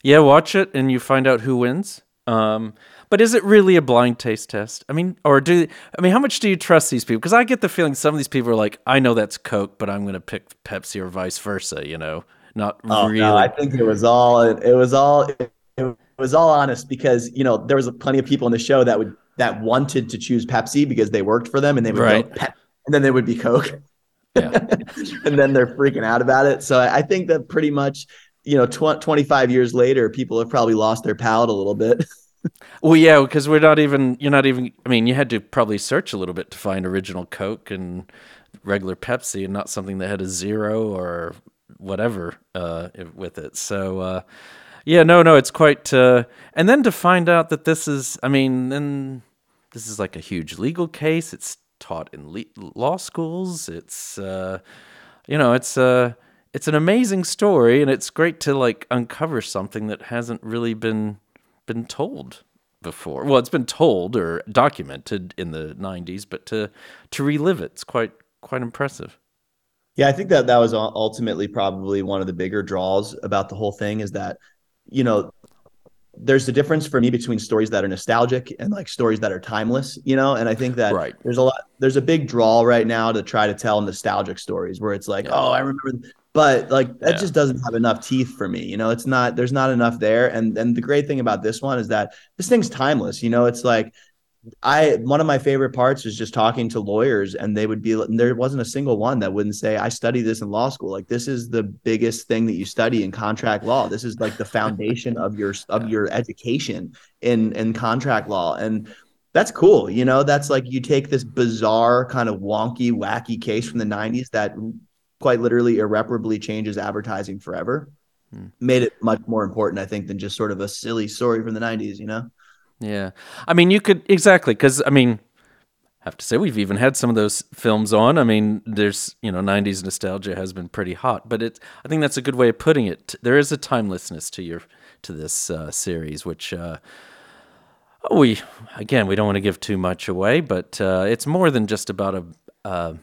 Yeah, 0.03 0.19
watch 0.19 0.55
it 0.55 0.71
and 0.75 0.93
you 0.93 1.01
find 1.01 1.27
out 1.27 1.41
who 1.41 1.57
wins. 1.57 2.03
Um, 2.29 2.75
but 3.11 3.21
is 3.21 3.33
it 3.33 3.43
really 3.43 3.77
a 3.77 3.83
blind 3.83 4.19
taste 4.19 4.51
test? 4.51 4.85
I 4.89 4.93
mean, 4.93 5.17
or 5.25 5.41
do 5.41 5.67
I 5.99 6.03
mean, 6.03 6.13
how 6.13 6.19
much 6.19 6.41
do 6.41 6.49
you 6.49 6.57
trust 6.57 6.91
these 6.91 7.05
people? 7.05 7.21
Because 7.21 7.33
I 7.33 7.45
get 7.45 7.63
the 7.63 7.69
feeling 7.69 7.95
some 7.95 8.15
of 8.15 8.19
these 8.19 8.29
people 8.29 8.51
are 8.51 8.57
like, 8.57 8.79
I 8.87 8.99
know 8.99 9.15
that's 9.15 9.39
Coke, 9.39 9.79
but 9.79 9.89
I'm 9.89 10.03
going 10.03 10.15
to 10.15 10.21
pick 10.21 10.63
Pepsi 10.63 11.01
or 11.01 11.09
vice 11.09 11.39
versa. 11.39 11.89
You 11.89 11.97
know, 11.97 12.25
not 12.55 12.81
oh, 12.85 13.07
really. 13.07 13.21
No, 13.21 13.37
I 13.37 13.49
think 13.49 13.75
it 13.75 13.85
was 13.85 14.05
all. 14.05 14.43
It 14.43 14.75
was 14.75 14.93
all. 14.93 15.29
It 15.79 15.97
was 16.19 16.35
all 16.35 16.51
honest 16.51 16.89
because 16.89 17.31
you 17.33 17.45
know 17.45 17.57
there 17.57 17.77
was 17.77 17.91
plenty 17.93 18.19
of 18.19 18.27
people 18.27 18.47
in 18.47 18.53
the 18.53 18.59
show 18.59 18.85
that 18.85 18.99
would 18.99 19.17
that 19.39 19.61
wanted 19.63 20.11
to 20.11 20.19
choose 20.19 20.45
Pepsi 20.45 20.87
because 20.87 21.11
they 21.11 21.23
worked 21.23 21.49
for 21.49 21.61
them 21.61 21.79
and 21.79 21.87
they 21.87 21.93
would 21.93 22.03
right. 22.03 22.29
go 22.29 22.35
Pep, 22.35 22.55
and 22.87 22.93
then 22.93 23.03
they 23.03 23.11
would 23.11 23.25
be 23.25 23.37
Coke. 23.37 23.81
Yeah. 24.35 24.51
and 25.25 25.39
then 25.39 25.53
they're 25.53 25.77
freaking 25.77 26.05
out 26.05 26.21
about 26.21 26.47
it. 26.47 26.63
So 26.63 26.79
I 26.79 27.03
think 27.03 27.29
that 27.29 27.49
pretty 27.49 27.71
much, 27.71 28.07
you 28.45 28.57
know, 28.57 28.67
tw- 28.67 29.01
25 29.01 29.51
years 29.51 29.75
later, 29.75 30.09
people 30.09 30.39
have 30.39 30.49
probably 30.49 30.75
lost 30.75 31.05
their 31.05 31.15
palate 31.15 31.51
a 31.51 31.53
little 31.53 31.75
bit. 31.75 32.05
well, 32.83 32.97
yeah, 32.97 33.21
because 33.21 33.49
we're 33.49 33.61
not 33.61 33.79
even, 33.79 34.17
you're 34.21 34.31
not 34.31 34.47
even, 34.47 34.73
I 34.87 34.89
mean, 34.89 35.07
you 35.07 35.15
had 35.15 35.31
to 35.31 35.41
probably 35.41 35.79
search 35.79 36.13
a 36.13 36.17
little 36.17 36.35
bit 36.35 36.51
to 36.53 36.59
find 36.59 36.87
original 36.87 37.27
Coke 37.27 37.71
and 37.71 38.11
regular 38.65 38.97
Pepsi 38.97 39.45
and 39.45 39.53
not 39.53 39.69
something 39.69 39.99
that 39.99 40.09
had 40.09 40.21
a 40.21 40.27
zero 40.27 40.89
or 40.89 41.35
whatever 41.77 42.35
uh, 42.55 42.89
with 43.15 43.39
it. 43.39 43.57
So 43.57 44.01
uh, 44.01 44.21
yeah, 44.85 45.03
no, 45.03 45.23
no, 45.23 45.37
it's 45.37 45.51
quite. 45.51 45.93
Uh, 45.93 46.25
and 46.55 46.69
then 46.69 46.83
to 46.83 46.93
find 46.93 47.29
out 47.29 47.51
that 47.51 47.65
this 47.65 47.87
is, 47.87 48.19
I 48.23 48.29
mean, 48.29 48.71
then 48.71 49.23
this 49.73 49.87
is 49.87 49.99
like 49.99 50.17
a 50.17 50.21
huge 50.21 50.59
legal 50.59 50.89
case. 50.89 51.33
It's 51.33 51.59
taught 51.79 52.09
in 52.13 52.33
le- 52.33 52.45
law 52.57 52.97
schools. 52.97 53.69
It's 53.69 54.19
uh, 54.19 54.61
you 55.27 55.37
know, 55.37 55.53
it's 55.53 55.77
uh, 55.77 56.15
it's 56.53 56.69
an 56.69 56.75
amazing 56.75 57.25
story, 57.25 57.83
and 57.83 57.91
it's 57.91 58.11
great 58.11 58.41
to 58.41 58.55
like 58.55 58.87
uncover 58.91 59.41
something 59.41 59.87
that 59.89 60.03
hasn't 60.03 60.43
really 60.43 60.75
been 60.75 61.19
been 61.67 61.85
told 61.85 62.45
before. 62.83 63.25
Well, 63.25 63.39
it's 63.39 63.49
been 63.49 63.67
told 63.67 64.17
or 64.17 64.43
documented 64.51 65.35
in 65.37 65.51
the 65.51 65.75
'90s, 65.79 66.27
but 66.29 66.47
to 66.47 66.71
to 67.11 67.23
relive 67.23 67.61
it, 67.61 67.73
it's 67.73 67.85
quite 67.85 68.13
quite 68.41 68.63
impressive. 68.63 69.19
Yeah, 69.97 70.09
I 70.09 70.13
think 70.13 70.29
that 70.31 70.47
that 70.47 70.59
was 70.59 70.75
ultimately 70.75 71.49
probably 71.49 72.03
one 72.03 72.21
of 72.21 72.29
the 72.29 72.33
bigger 72.33 72.63
draws 72.63 73.19
about 73.25 73.49
the 73.49 73.57
whole 73.57 73.73
thing 73.73 73.99
is 73.99 74.13
that, 74.13 74.39
you 74.89 75.03
know, 75.03 75.33
there's 76.21 76.49
a 76.49 76.53
difference 76.53 76.87
for 76.87 77.01
me 77.01 77.11
between 77.11 77.39
stories 77.39 77.71
that 77.71 77.85
are 77.85 77.89
nostalgic 77.89 78.55
and 78.59 78.71
like 78.71 78.89
stories 78.89 79.21
that 79.21 79.33
are 79.33 79.41
timeless, 79.41 79.99
you 80.05 80.17
know. 80.17 80.35
And 80.35 80.49
I 80.49 80.55
think 80.55 80.77
that 80.77 80.95
right. 80.95 81.15
there's 81.23 81.39
a 81.39 81.43
lot, 81.43 81.61
there's 81.79 81.97
a 81.97 82.03
big 82.03 82.27
draw 82.27 82.63
right 82.63 82.87
now 82.87 83.13
to 83.13 83.23
try 83.23 83.47
to 83.47 83.55
tell 83.55 83.81
nostalgic 83.81 84.39
stories 84.39 84.81
where 84.81 84.93
it's 84.93 85.09
like, 85.09 85.27
yeah. 85.27 85.33
oh, 85.35 85.51
I 85.53 85.61
remember, 85.61 86.09
but 86.33 86.71
like 86.71 86.99
that 87.01 87.13
yeah. 87.13 87.17
just 87.17 87.35
doesn't 87.35 87.61
have 87.65 87.75
enough 87.75 88.07
teeth 88.07 88.37
for 88.37 88.49
me, 88.49 88.65
you 88.65 88.77
know. 88.77 88.91
It's 88.91 89.07
not, 89.07 89.37
there's 89.37 89.53
not 89.53 89.71
enough 89.71 89.99
there. 89.99 90.29
And 90.29 90.57
and 90.59 90.77
the 90.77 90.81
great 90.81 91.07
thing 91.07 91.21
about 91.21 91.43
this 91.43 91.63
one 91.63 91.79
is 91.79 91.89
that 91.89 92.15
this 92.37 92.49
thing's 92.49 92.69
timeless, 92.69 93.23
you 93.23 93.31
know. 93.31 93.47
It's 93.47 93.65
like 93.65 93.95
I 94.63 94.97
one 95.03 95.21
of 95.21 95.27
my 95.27 95.39
favorite 95.39 95.71
parts 95.71 96.07
is 96.07 96.17
just 96.17 96.35
talking 96.35 96.69
to 96.71 96.81
lawyers, 96.81 97.35
and 97.35 97.57
they 97.57 97.67
would 97.67 97.83
be 97.83 97.95
there 98.09 98.35
wasn't 98.35 98.63
a 98.63 98.65
single 98.65 98.97
one 98.99 99.19
that 99.21 99.33
wouldn't 99.33 99.57
say, 99.57 99.77
"I 99.77 99.89
studied 99.89 100.23
this 100.23 100.41
in 100.41 100.51
law 100.51 100.69
school." 100.69 100.91
Like 100.91 101.09
this 101.09 101.29
is 101.29 101.49
the 101.49 101.63
biggest 101.63 102.29
thing 102.29 102.47
that 102.47 102.55
you 102.55 102.65
study 102.65 103.05
in 103.05 103.11
contract 103.11 103.65
law. 103.65 103.89
This 103.89 104.05
is 104.05 104.19
like 104.21 104.37
the 104.37 104.45
foundation 104.45 105.17
of 105.17 105.39
your 105.39 105.55
of 105.69 105.89
your 105.89 106.11
education 106.11 106.93
in 107.21 107.53
in 107.53 107.73
contract 107.73 108.29
law, 108.29 108.55
and 108.55 108.89
that's 109.33 109.51
cool. 109.51 109.91
You 109.91 110.05
know, 110.05 110.23
that's 110.23 110.51
like 110.51 110.65
you 110.67 110.81
take 110.81 111.11
this 111.11 111.25
bizarre 111.25 112.07
kind 112.07 112.29
of 112.29 112.41
wonky, 112.41 112.91
wacky 112.93 113.41
case 113.41 113.69
from 113.69 113.79
the 113.79 113.85
'90s 113.85 114.31
that 114.31 114.55
quite 115.21 115.41
literally 115.41 115.79
irreparably 115.79 116.39
changes 116.39 116.79
advertising 116.79 117.39
forever. 117.41 117.91
Hmm. 118.33 118.47
Made 118.61 118.83
it 118.83 118.93
much 119.03 119.21
more 119.27 119.45
important, 119.45 119.79
I 119.79 119.87
think, 119.87 120.07
than 120.07 120.19
just 120.19 120.37
sort 120.37 120.53
of 120.53 120.61
a 120.61 120.69
silly 120.69 121.09
story 121.09 121.43
from 121.43 121.55
the 121.55 121.61
'90s. 121.61 121.99
You 121.99 122.07
know. 122.07 122.31
Yeah. 122.81 123.11
I 123.47 123.55
mean, 123.55 123.71
you 123.71 123.81
could 123.81 124.03
exactly 124.09 124.55
because 124.55 124.83
I 124.87 124.91
mean, 124.91 125.21
I 126.01 126.05
have 126.05 126.17
to 126.17 126.25
say 126.25 126.37
we've 126.37 126.59
even 126.59 126.77
had 126.77 126.97
some 126.97 127.11
of 127.11 127.17
those 127.17 127.43
films 127.53 127.93
on. 127.93 128.19
I 128.19 128.25
mean, 128.25 128.63
there's 128.67 129.17
you 129.23 129.33
know, 129.33 129.41
'90s 129.41 129.85
nostalgia 129.85 130.37
has 130.37 130.53
been 130.53 130.69
pretty 130.69 130.95
hot, 130.95 131.29
but 131.29 131.43
it. 131.43 131.59
I 131.85 131.89
think 131.89 132.01
that's 132.01 132.17
a 132.17 132.23
good 132.23 132.37
way 132.37 132.49
of 132.49 132.59
putting 132.59 132.87
it. 132.87 133.15
There 133.23 133.39
is 133.39 133.51
a 133.51 133.57
timelessness 133.57 134.31
to 134.31 134.43
your 134.43 134.63
to 135.03 135.13
this 135.13 135.51
uh, 135.51 135.71
series, 135.71 136.25
which. 136.25 136.53
Uh, 136.53 136.79
we 138.11 138.41
again, 138.77 139.07
we 139.07 139.17
don't 139.17 139.27
want 139.27 139.37
to 139.37 139.41
give 139.41 139.61
too 139.61 139.77
much 139.77 140.09
away, 140.09 140.41
but 140.41 140.81
uh, 140.81 141.05
it's 141.07 141.27
more 141.27 141.51
than 141.51 141.67
just 141.67 141.91
about 141.91 142.15
a 142.15 142.25
uh, 142.65 142.95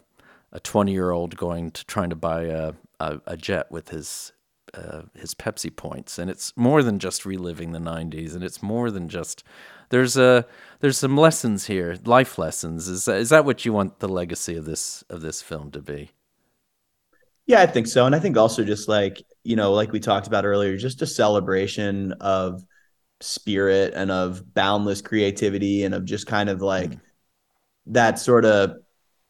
a 0.52 0.60
twenty 0.62 0.94
year 0.94 1.12
old 1.12 1.36
going 1.36 1.72
to 1.72 1.86
trying 1.86 2.10
to 2.10 2.16
buy 2.16 2.44
a, 2.44 2.74
a, 3.00 3.20
a 3.28 3.38
jet 3.38 3.70
with 3.70 3.90
his 3.90 4.32
uh, 4.78 5.04
his 5.14 5.34
Pepsi 5.34 5.76
points, 5.76 6.20
and 6.20 6.30
it's 6.30 6.54
more 6.56 6.84
than 6.84 7.00
just 7.00 7.26
reliving 7.26 7.72
the 7.72 7.80
'90s, 7.80 8.34
and 8.36 8.44
it's 8.44 8.62
more 8.62 8.92
than 8.92 9.10
just 9.10 9.44
there's 9.90 10.18
a 10.18 10.46
there's 10.80 10.98
some 10.98 11.18
lessons 11.18 11.68
here, 11.68 11.98
life 12.06 12.38
lessons. 12.38 12.88
Is 12.88 13.06
that, 13.06 13.18
is 13.18 13.30
that 13.30 13.46
what 13.46 13.66
you 13.66 13.74
want 13.74 14.00
the 14.00 14.08
legacy 14.08 14.56
of 14.56 14.66
this 14.66 15.04
of 15.10 15.22
this 15.22 15.42
film 15.42 15.72
to 15.72 15.82
be? 15.82 16.12
Yeah, 17.48 17.62
I 17.62 17.68
think 17.68 17.88
so, 17.88 18.06
and 18.06 18.16
I 18.16 18.20
think 18.20 18.38
also 18.38 18.64
just 18.64 18.88
like 18.88 19.24
you 19.44 19.56
know, 19.56 19.74
like 19.74 19.92
we 19.92 20.00
talked 20.00 20.28
about 20.28 20.46
earlier, 20.46 20.78
just 20.78 21.02
a 21.02 21.08
celebration 21.08 22.14
of 22.22 22.64
spirit 23.22 23.94
and 23.96 24.12
of 24.12 24.54
boundless 24.54 25.02
creativity 25.02 25.84
and 25.84 25.96
of 25.96 26.06
just 26.06 26.28
kind 26.28 26.50
of 26.50 26.62
like 26.62 26.92
mm. 26.92 27.00
that 27.88 28.20
sort 28.20 28.46
of 28.46 28.78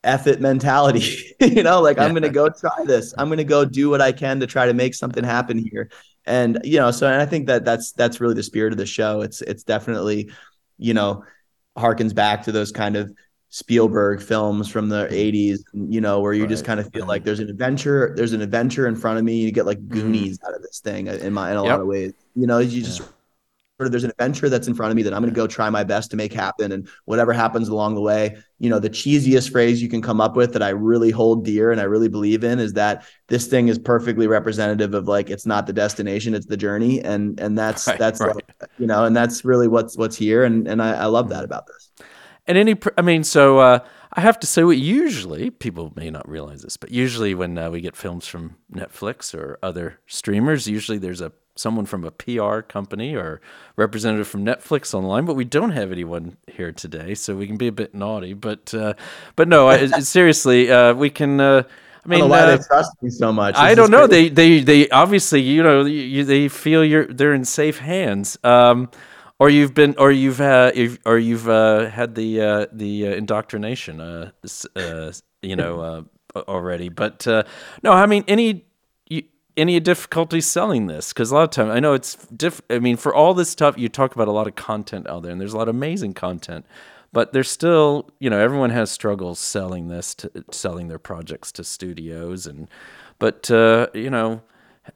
effort 0.06 0.40
mentality. 0.40 1.36
you 1.42 1.64
know, 1.64 1.82
like 1.82 1.98
yeah. 1.98 2.04
I'm 2.04 2.14
gonna 2.14 2.30
go 2.30 2.50
try 2.50 2.84
this. 2.86 3.14
I'm 3.18 3.30
gonna 3.30 3.44
go 3.44 3.66
do 3.66 3.90
what 3.90 4.02
I 4.02 4.12
can 4.12 4.40
to 4.40 4.48
try 4.48 4.66
to 4.66 4.74
make 4.74 4.94
something 4.94 5.24
happen 5.24 5.58
here. 5.58 5.90
And 6.26 6.60
you 6.64 6.80
know, 6.80 6.92
so 6.92 7.08
and 7.08 7.22
I 7.22 7.26
think 7.26 7.48
that 7.48 7.66
that's 7.66 7.92
that's 7.94 8.22
really 8.22 8.36
the 8.36 8.44
spirit 8.44 8.74
of 8.74 8.78
the 8.78 8.86
show. 8.86 9.22
It's 9.22 9.42
it's 9.42 9.64
definitely, 9.64 10.32
you 10.78 10.94
know, 10.94 11.24
harkens 11.78 12.16
back 12.16 12.44
to 12.44 12.52
those 12.52 12.72
kind 12.72 12.96
of 12.96 13.12
Spielberg 13.50 14.22
films 14.22 14.70
from 14.70 14.90
the 14.90 15.08
80s, 15.10 15.60
you 15.74 16.02
know, 16.02 16.20
where 16.20 16.34
you 16.34 16.44
right. 16.44 16.50
just 16.50 16.66
kind 16.66 16.80
of 16.80 16.92
feel 16.92 17.06
like 17.06 17.24
there's 17.24 17.40
an 17.40 17.50
adventure, 17.50 18.14
there's 18.16 18.34
an 18.34 18.42
adventure 18.42 18.88
in 18.88 18.96
front 18.96 19.18
of 19.18 19.24
me. 19.24 19.38
You 19.38 19.52
get 19.52 19.66
like 19.66 19.80
mm-hmm. 19.80 19.94
Goonies 19.94 20.40
mm. 20.40 20.48
out 20.48 20.56
of 20.56 20.62
this 20.62 20.80
thing 20.80 21.08
in 21.08 21.34
my 21.34 21.52
in 21.52 21.58
a 21.58 21.64
yep. 21.64 21.72
lot 21.72 21.82
of 21.82 21.88
ways. 21.88 22.14
You 22.36 22.48
know, 22.48 22.60
you 22.60 22.82
just 22.82 23.00
yeah 23.02 23.08
sort 23.78 23.88
of 23.88 23.92
there's 23.92 24.06
an 24.06 24.12
adventure 24.12 24.48
that's 24.48 24.68
in 24.68 24.74
front 24.74 24.92
of 24.92 24.96
me 24.96 25.04
that 25.04 25.14
I'm 25.14 25.22
going 25.22 25.34
to 25.34 25.36
go 25.36 25.48
try 25.48 25.70
my 25.70 25.84
best 25.84 26.10
to 26.12 26.18
make 26.18 26.32
happen. 26.32 26.72
And 26.72 26.88
whatever 27.04 27.34
happens 27.34 27.68
along 27.68 27.96
the 27.96 28.02
way, 28.02 28.38
you 28.60 28.70
know, 28.70 28.80
the 28.80 28.90
cheesiest 28.90 29.52
phrase 29.52 29.82
you 29.82 29.90
can 29.90 30.02
come 30.02 30.22
up 30.22 30.38
with 30.38 30.54
that 30.54 30.64
I 30.64 30.70
really 30.70 31.12
hold 31.12 31.44
dear 31.44 31.72
and 31.72 31.82
I 31.82 31.84
really 31.84 32.08
believe 32.08 32.46
in 32.46 32.60
is 32.60 32.74
that 32.74 33.06
this 33.28 33.48
thing 33.48 33.68
is 33.68 33.78
perfectly 33.78 34.28
representative 34.28 34.94
of 34.94 35.10
like 35.10 35.30
it's 35.30 35.46
not 35.46 35.68
the 35.68 35.74
destination, 35.74 36.34
it's 36.34 36.46
the 36.46 36.56
journey. 36.56 37.02
And 37.02 37.38
and 37.40 37.58
that's 37.58 37.86
right, 37.88 38.00
that's 38.00 38.22
right. 38.22 38.44
You 38.80 38.88
know, 38.88 39.04
and 39.04 39.16
that's 39.16 39.44
really 39.44 39.68
what's 39.68 39.98
what's 39.98 40.16
here. 40.16 40.46
And 40.46 40.68
and 40.68 40.82
I, 40.82 40.94
I 40.94 41.06
love 41.06 41.28
that 41.30 41.44
about 41.44 41.68
this. 41.68 41.92
And 42.48 42.58
any, 42.58 42.76
I 42.96 43.02
mean, 43.02 43.24
so 43.24 43.58
uh, 43.58 43.80
I 44.14 44.22
have 44.22 44.40
to 44.40 44.48
say, 44.48 44.64
what 44.64 44.78
usually 44.78 45.50
people 45.50 45.92
may 45.96 46.12
not 46.12 46.30
realize 46.30 46.62
this, 46.62 46.78
but 46.78 46.92
usually 46.92 47.34
when 47.34 47.58
uh, 47.58 47.72
we 47.72 47.82
get 47.82 47.96
films 47.96 48.28
from 48.28 48.56
Netflix 48.72 49.34
or 49.34 49.58
other 49.64 50.00
streamers, 50.06 50.68
usually 50.68 51.00
there's 51.00 51.22
a 51.22 51.32
someone 51.56 51.86
from 51.86 52.04
a 52.04 52.12
PR 52.12 52.60
company 52.60 53.16
or 53.16 53.42
representative 53.76 54.28
from 54.28 54.46
Netflix 54.46 54.94
online, 54.94 55.26
but 55.26 55.36
we 55.36 55.46
don't 55.46 55.72
have 55.72 55.92
anyone 55.92 56.38
here 56.48 56.72
today, 56.72 57.16
so 57.16 57.36
we 57.36 57.48
can 57.48 57.58
be 57.58 57.68
a 57.68 57.72
bit 57.72 57.96
naughty. 57.96 58.34
But 58.34 58.74
uh, 58.74 58.94
but 59.36 59.48
no, 59.48 59.68
I, 59.68 59.88
seriously, 60.00 60.72
uh, 60.72 60.94
we 60.94 61.10
can. 61.10 61.40
Uh, 61.40 61.64
I 62.06 62.08
mean, 62.08 62.30
why 62.30 62.46
they 62.46 62.54
uh, 62.54 62.64
trust 62.68 62.92
me 63.02 63.10
so 63.10 63.34
much. 63.34 63.56
This 63.56 63.62
I 63.62 63.74
don't 63.74 63.90
know. 63.90 64.06
They 64.06 64.30
they 64.30 64.60
they 64.60 64.90
obviously, 64.90 65.42
you 65.42 65.64
know, 65.64 65.86
you, 65.86 66.24
they 66.24 66.48
feel 66.50 66.86
you're 66.86 67.08
they're 67.08 67.34
in 67.34 67.46
safe 67.46 67.80
hands. 67.80 68.38
Um, 68.44 68.92
or 69.38 69.50
you've 69.50 69.74
been, 69.74 69.96
or 69.98 70.14
you've 70.14 70.38
had, 70.38 70.98
or 71.06 71.18
you've 71.18 71.50
uh, 71.50 71.90
had 71.90 72.16
the 72.16 72.42
uh, 72.42 72.66
the 72.72 73.08
indoctrination, 73.08 74.32
you 75.42 75.56
know, 75.58 76.06
already. 76.34 76.88
But 76.88 77.28
no, 77.28 77.92
I 77.92 78.06
mean, 78.06 78.24
any 78.30 78.66
any 79.58 79.80
difficulty 79.80 80.42
selling 80.42 80.88
this? 80.88 81.14
Because 81.14 81.32
a 81.32 81.36
lot 81.36 81.44
of 81.44 81.50
time 81.50 81.70
I 81.70 81.80
know 81.80 81.94
it's 81.94 82.16
diff. 82.28 82.62
I 82.70 82.80
mean, 82.80 82.98
for 82.98 83.14
all 83.14 83.34
this 83.34 83.50
stuff, 83.50 83.78
you 83.78 83.90
talk 83.90 84.16
about 84.16 84.28
a 84.28 84.32
lot 84.32 84.48
of 84.48 84.56
content 84.56 85.08
out 85.08 85.24
there, 85.24 85.32
and 85.32 85.40
there's 85.40 85.54
a 85.54 85.58
lot 85.58 85.70
of 85.70 85.76
amazing 85.76 86.14
content, 86.14 86.66
but 87.12 87.34
there's 87.34 87.50
still, 87.50 88.10
you 88.20 88.30
know, 88.30 88.40
everyone 88.40 88.72
has 88.72 88.92
struggles 88.92 89.40
selling 89.40 89.88
this 89.88 90.14
to 90.16 90.32
selling 90.52 90.88
their 90.88 91.00
projects 91.00 91.52
to 91.54 91.64
studios, 91.64 92.48
and 92.48 92.70
but 93.20 93.50
uh, 93.50 93.88
you 93.94 94.10
know, 94.10 94.42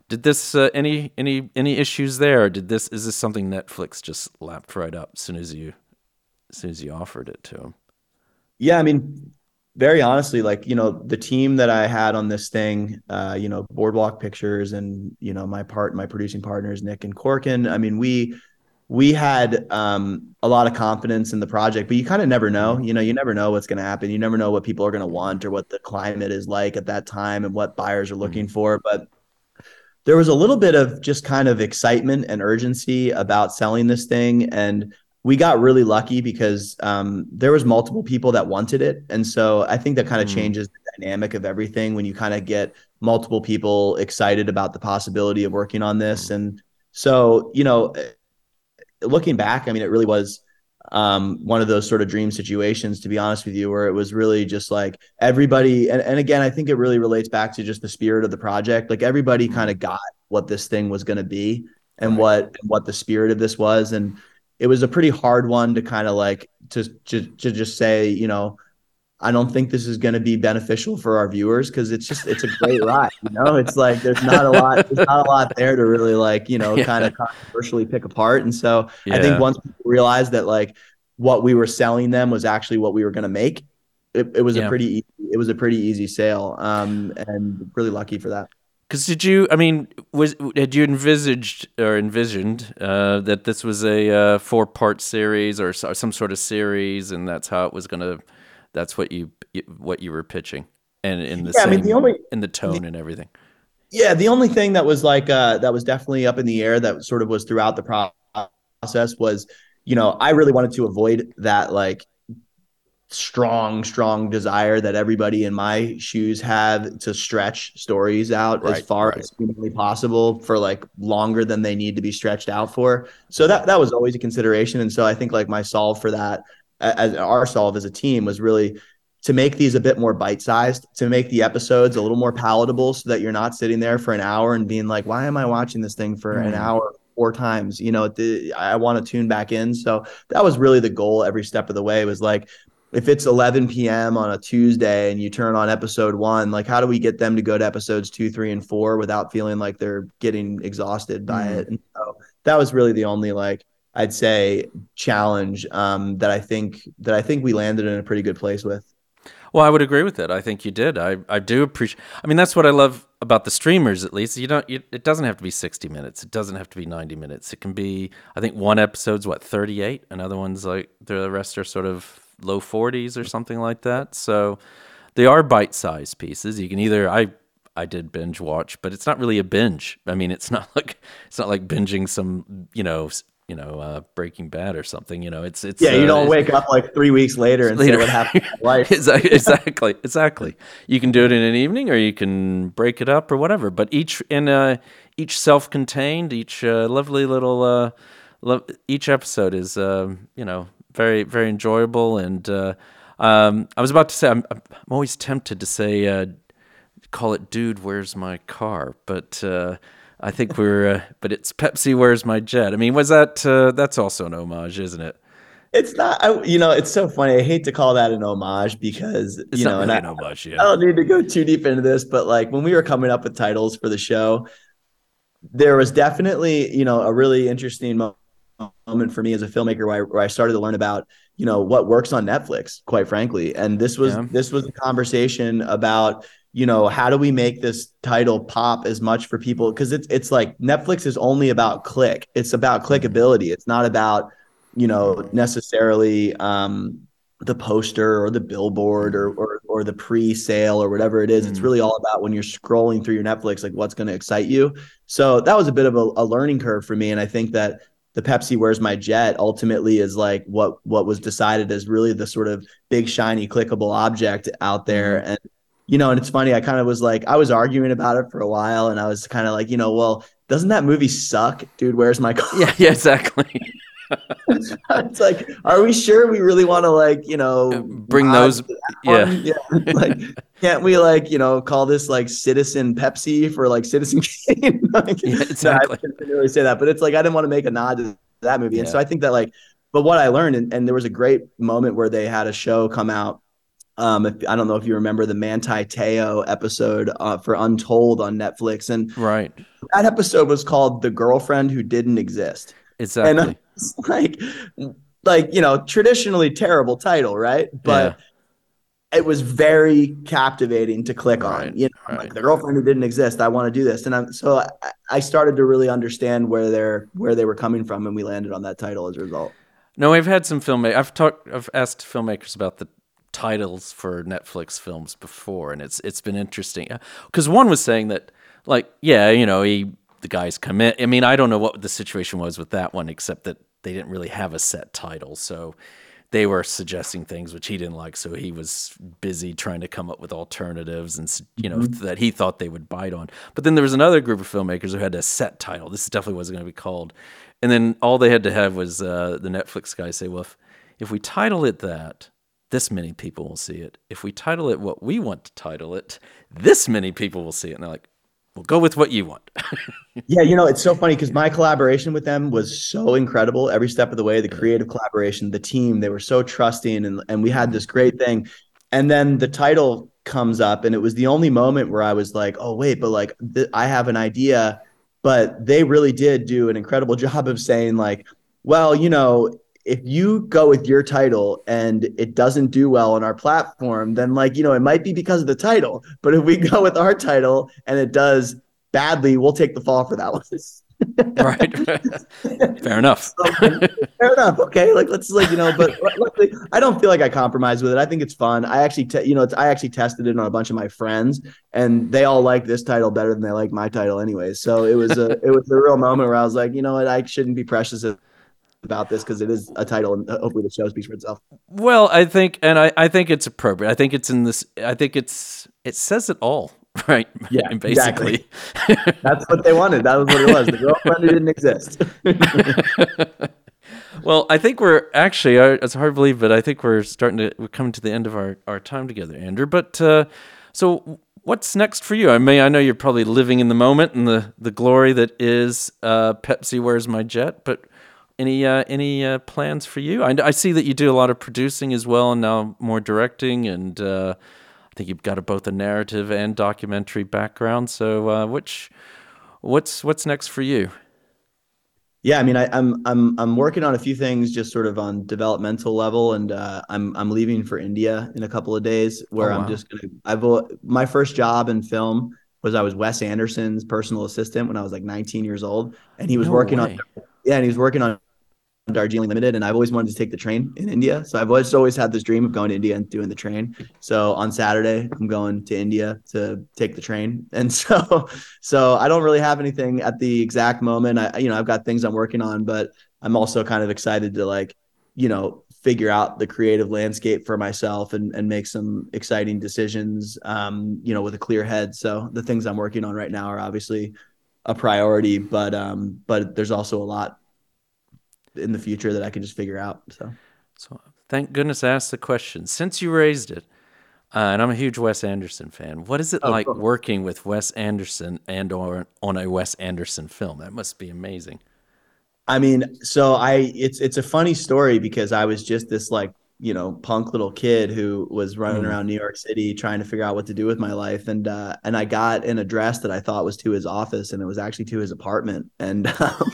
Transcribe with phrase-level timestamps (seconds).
[0.07, 2.49] did this uh, any any any issues there?
[2.49, 5.73] did this is this something Netflix just lapped right up as soon as you
[6.49, 7.73] as soon as you offered it to them?
[8.57, 9.31] Yeah, I mean,
[9.79, 13.47] very honestly, like, you know, the team that I had on this thing, uh, you
[13.47, 17.65] know, Boardwalk Pictures and, you know, my part, my producing partners, Nick and Corkin.
[17.65, 18.35] I mean, we,
[18.89, 22.49] we had um, a lot of confidence in the project, but you kind of never
[22.49, 22.77] know.
[22.79, 24.09] You know, you never know what's going to happen.
[24.09, 26.75] You never know what people are going to want or what the climate is like
[26.75, 28.53] at that time and what buyers are looking mm-hmm.
[28.53, 28.81] for.
[28.83, 29.07] But
[30.03, 34.07] there was a little bit of just kind of excitement and urgency about selling this
[34.07, 34.49] thing.
[34.49, 39.25] And we got really lucky because um, there was multiple people that wanted it and
[39.25, 40.33] so i think that kind of mm.
[40.33, 44.79] changes the dynamic of everything when you kind of get multiple people excited about the
[44.79, 46.35] possibility of working on this mm.
[46.35, 47.93] and so you know
[49.01, 50.41] looking back i mean it really was
[50.91, 53.91] um, one of those sort of dream situations to be honest with you where it
[53.91, 57.63] was really just like everybody and, and again i think it really relates back to
[57.63, 59.53] just the spirit of the project like everybody mm.
[59.53, 59.99] kind of got
[60.29, 61.65] what this thing was going to be
[61.99, 64.17] and what what the spirit of this was and
[64.59, 68.09] it was a pretty hard one to kind of like to, to to just say,
[68.09, 68.57] you know,
[69.21, 72.27] I don't think this is going to be beneficial for our viewers because it's just
[72.27, 73.11] it's a great ride.
[73.23, 76.15] You know, it's like there's not a lot there's not a lot there to really
[76.15, 76.85] like you know yeah.
[76.85, 78.43] kind of controversially pick apart.
[78.43, 79.15] And so yeah.
[79.15, 80.77] I think once people realized that like
[81.17, 83.65] what we were selling them was actually what we were going to make,
[84.13, 84.65] it, it was yeah.
[84.65, 86.55] a pretty easy, it was a pretty easy sale.
[86.57, 88.49] Um, and really lucky for that.
[88.89, 89.47] Because did you?
[89.51, 94.65] I mean, was had you envisaged or envisioned uh, that this was a uh, four
[94.65, 98.19] part series or, or some sort of series, and that's how it was going to
[98.73, 99.31] that's what you
[99.77, 100.65] what you were pitching,
[101.03, 103.29] and in the yeah, same, I mean, the only in the tone the, and everything.
[103.91, 106.79] Yeah, the only thing that was like uh, that was definitely up in the air
[106.79, 109.45] that sort of was throughout the process was,
[109.85, 112.07] you know, I really wanted to avoid that like
[113.09, 118.85] strong, strong desire that everybody in my shoes have to stretch stories out right, as
[118.85, 119.17] far right.
[119.17, 123.09] as humanly possible for like longer than they need to be stretched out for.
[123.29, 124.79] So that that was always a consideration.
[124.79, 126.43] And so I think like my solve for that
[126.81, 128.79] as our solve as a team was really
[129.21, 132.93] to make these a bit more bite-sized to make the episodes a little more palatable
[132.93, 135.45] so that you're not sitting there for an hour and being like why am i
[135.45, 136.47] watching this thing for mm.
[136.47, 140.41] an hour four times you know the, i want to tune back in so that
[140.41, 142.47] was really the goal every step of the way was like
[142.91, 144.17] if it's 11 p.m.
[144.17, 147.35] on a Tuesday and you turn on episode one, like how do we get them
[147.35, 151.43] to go to episodes two, three, and four without feeling like they're getting exhausted by
[151.43, 151.57] mm.
[151.57, 151.67] it?
[151.67, 153.63] And so that was really the only like
[153.93, 154.65] I'd say
[154.95, 158.63] challenge um, that I think that I think we landed in a pretty good place
[158.63, 158.85] with.
[159.51, 160.29] Well, I would agree with it.
[160.29, 160.97] I think you did.
[160.97, 161.99] I, I do appreciate.
[162.23, 164.05] I mean, that's what I love about the streamers.
[164.05, 164.67] At least you don't.
[164.69, 166.23] You, it doesn't have to be sixty minutes.
[166.23, 167.51] It doesn't have to be ninety minutes.
[167.51, 168.11] It can be.
[168.35, 170.05] I think one episode's what thirty eight.
[170.09, 174.15] Another one's like the rest are sort of low forties or something like that.
[174.15, 174.59] So
[175.15, 176.59] they are bite sized pieces.
[176.59, 177.27] You can either I
[177.75, 179.99] I did binge watch, but it's not really a binge.
[180.05, 183.09] I mean, it's not like it's not like binging some you know
[183.49, 185.23] you know, uh, Breaking Bad or something.
[185.23, 185.95] You know, it's it's yeah.
[185.95, 187.93] You don't uh, wake up like three weeks later and later.
[187.93, 188.45] say what happened.
[188.61, 188.91] life.
[188.91, 190.55] exactly, exactly.
[190.85, 193.71] You can do it in an evening, or you can break it up, or whatever.
[193.71, 194.77] But each in uh,
[195.17, 197.91] each self-contained, each uh, lovely little uh,
[198.41, 200.67] lo- each episode is uh, you know
[200.99, 202.17] very very enjoyable.
[202.17, 202.73] And uh,
[203.19, 206.25] um, I was about to say I'm I'm always tempted to say uh,
[207.11, 209.77] call it "Dude, where's my car?" but uh,
[210.19, 211.97] I think we're, uh, but it's Pepsi.
[211.97, 212.73] Where's my jet?
[212.73, 213.45] I mean, was that?
[213.45, 215.15] Uh, that's also an homage, isn't it?
[215.71, 216.21] It's not.
[216.21, 217.35] I, you know, it's so funny.
[217.35, 220.45] I hate to call that an homage because it's you know, really and I, homage,
[220.47, 220.59] yeah.
[220.59, 223.09] I don't need to go too deep into this, but like when we were coming
[223.09, 224.47] up with titles for the show,
[225.53, 228.17] there was definitely you know a really interesting moment
[229.09, 231.07] for me as a filmmaker where I, where I started to learn about
[231.37, 233.55] you know what works on Netflix, quite frankly.
[233.55, 234.25] And this was yeah.
[234.29, 239.01] this was a conversation about you know how do we make this title pop as
[239.01, 243.51] much for people because it's it's like netflix is only about click it's about clickability
[243.51, 244.31] it's not about
[244.75, 246.99] you know necessarily um
[247.41, 251.49] the poster or the billboard or or, or the pre-sale or whatever it is mm.
[251.49, 254.47] it's really all about when you're scrolling through your netflix like what's going to excite
[254.47, 254.73] you
[255.05, 257.51] so that was a bit of a, a learning curve for me and i think
[257.51, 257.81] that
[258.13, 262.27] the Pepsi Where's My Jet ultimately is like what what was decided as really the
[262.27, 265.27] sort of big shiny clickable object out there mm.
[265.27, 265.39] and
[265.89, 266.53] you know, and it's funny.
[266.53, 269.07] I kind of was like, I was arguing about it for a while, and I
[269.07, 271.95] was kind of like, you know, well, doesn't that movie suck, dude?
[271.95, 272.47] Where's my car?
[272.59, 273.59] Yeah, yeah, exactly.
[274.47, 278.61] it's like, are we sure we really want to like, you know, uh, bring those?
[279.03, 279.29] Yeah.
[279.29, 279.53] yeah.
[279.93, 280.19] Like,
[280.61, 284.81] can't we like, you know, call this like Citizen Pepsi for like Citizen Kane?
[284.93, 285.97] like, yeah, exactly.
[286.03, 287.71] No, I didn't really say that, but it's like I didn't want to make a
[287.71, 288.83] nod to that movie, yeah.
[288.83, 289.53] and so I think that like,
[289.91, 292.53] but what I learned, and, and there was a great moment where they had a
[292.53, 293.41] show come out
[293.99, 298.21] um, if, I don't know if you remember the Manti Te'o episode uh, for Untold
[298.21, 299.51] on Netflix, and right,
[299.93, 303.29] that episode was called "The Girlfriend Who Didn't Exist." Exactly.
[303.29, 303.59] And it's
[304.07, 304.39] like,
[305.23, 307.69] like you know, traditionally terrible title, right?
[307.83, 308.17] But
[309.11, 309.17] yeah.
[309.17, 311.67] it was very captivating to click right.
[311.69, 311.77] on.
[311.77, 312.19] You know, right.
[312.19, 313.41] like the girlfriend who didn't exist.
[313.41, 316.69] I want to do this, and I'm, so I, I started to really understand where
[316.69, 319.51] they're where they were coming from, and we landed on that title as a result.
[319.97, 320.95] No, i've had some filmmakers.
[320.95, 321.47] I've talked.
[321.49, 322.87] I've asked filmmakers about the
[323.31, 326.87] titles for Netflix films before, and it's it's been interesting
[327.25, 328.31] because one was saying that
[328.65, 330.93] like yeah, you know, he the guys come in.
[330.99, 333.93] I mean, I don't know what the situation was with that one, except that they
[333.93, 335.75] didn't really have a set title, so
[336.31, 340.11] they were suggesting things which he didn't like, so he was busy trying to come
[340.11, 342.05] up with alternatives and you know mm-hmm.
[342.05, 343.29] that he thought they would bite on.
[343.55, 345.89] But then there was another group of filmmakers who had a set title.
[345.89, 347.13] This definitely wasn't going to be called,
[347.61, 350.57] and then all they had to have was uh, the Netflix guy say, "Well, if,
[350.99, 352.29] if we title it that."
[352.71, 353.97] this many people will see it.
[354.09, 356.19] If we title it what we want to title it,
[356.51, 357.73] this many people will see it.
[357.73, 358.08] And they're like,
[358.59, 359.49] we'll go with what you want.
[360.27, 363.87] yeah, you know, it's so funny because my collaboration with them was so incredible every
[363.87, 364.41] step of the way.
[364.41, 367.73] The creative collaboration, the team, they were so trusting, and and we had mm-hmm.
[367.73, 368.47] this great thing.
[368.91, 372.35] and then the title comes up and it was the only moment where i was
[372.35, 374.79] like oh wait but like th- i have an idea
[375.23, 378.27] but they really did do an incredible job of saying like
[378.63, 379.51] well you know
[379.85, 384.33] if you go with your title and it doesn't do well on our platform then
[384.33, 386.97] like you know it might be because of the title but if we go with
[386.97, 388.55] our title and it does
[388.91, 390.41] badly we'll take the fall for that one
[391.37, 391.87] right.
[392.81, 393.33] Fair enough.
[393.59, 394.59] Fair enough.
[394.59, 394.93] Okay.
[394.93, 397.97] Like, let's like, you know, but luckily, I don't feel like I compromise with it.
[397.97, 398.65] I think it's fun.
[398.65, 401.41] I actually, te- you know, I actually tested it on a bunch of my friends
[401.73, 404.53] and they all like this title better than they like my title anyway.
[404.53, 406.93] So it was a, it was a real moment where I was like, you know
[406.93, 407.07] what?
[407.07, 408.03] I shouldn't be precious
[408.83, 411.39] about this because it is a title and hopefully the show speaks for itself.
[411.67, 413.89] Well, I think, and I, I think it's appropriate.
[413.89, 416.71] I think it's in this, I think it's, it says it all
[417.07, 417.27] right?
[417.49, 418.47] Yeah, basically.
[418.87, 419.13] Exactly.
[419.21, 420.03] That's what they wanted.
[420.03, 420.67] That was what it was.
[420.67, 422.01] The girlfriend who didn't exist.
[424.23, 427.51] well, I think we're actually, it's hard to believe, but I think we're starting to,
[427.57, 429.65] we're coming to the end of our, our time together, Andrew.
[429.65, 430.25] But uh,
[430.73, 432.29] so what's next for you?
[432.29, 435.31] I mean, I know you're probably living in the moment and the, the glory that
[435.39, 437.85] is uh, Pepsi Where's My Jet, but
[438.39, 440.23] any uh, any uh, plans for you?
[440.23, 442.99] I, I see that you do a lot of producing as well, and now more
[442.99, 447.89] directing and uh, I think you've got a, both a narrative and documentary background.
[447.89, 448.89] So, uh, which
[449.61, 450.89] what's what's next for you?
[452.21, 454.87] Yeah, I mean, I, am I'm, I'm I'm working on a few things, just sort
[454.87, 458.83] of on developmental level, and uh, I'm I'm leaving for India in a couple of
[458.83, 459.63] days, where oh, wow.
[459.63, 460.13] I'm just gonna.
[460.25, 460.43] I've
[460.83, 464.91] my first job in film was I was Wes Anderson's personal assistant when I was
[464.91, 466.97] like 19 years old, and he was no working way.
[467.15, 468.19] on yeah, and he was working on
[468.93, 471.23] Darjeeling Limited, and I've always wanted to take the train in India.
[471.25, 473.75] So I've always always had this dream of going to India and doing the train.
[473.99, 478.27] So on Saturday, I'm going to India to take the train, and so
[478.61, 481.19] so I don't really have anything at the exact moment.
[481.19, 484.33] I you know I've got things I'm working on, but I'm also kind of excited
[484.35, 484.75] to like
[485.15, 490.37] you know figure out the creative landscape for myself and and make some exciting decisions
[490.43, 493.47] um you know with a clear head so the things i'm working on right now
[493.47, 494.13] are obviously
[494.65, 497.39] a priority but um but there's also a lot
[498.59, 500.03] in the future that I can just figure out.
[500.09, 500.31] So,
[500.77, 502.67] so thank goodness I asked the question.
[502.67, 503.65] Since you raised it,
[504.33, 506.05] uh, and I'm a huge Wes Anderson fan.
[506.05, 506.75] What is it oh, like cool.
[506.75, 510.59] working with Wes Anderson and or on a Wes Anderson film?
[510.59, 511.59] That must be amazing.
[512.47, 516.31] I mean, so I it's it's a funny story because I was just this like
[516.59, 518.87] you know punk little kid who was running mm.
[518.89, 521.47] around New York City trying to figure out what to do with my life and
[521.47, 524.45] uh, and I got an address that I thought was to his office and it
[524.45, 526.51] was actually to his apartment and um,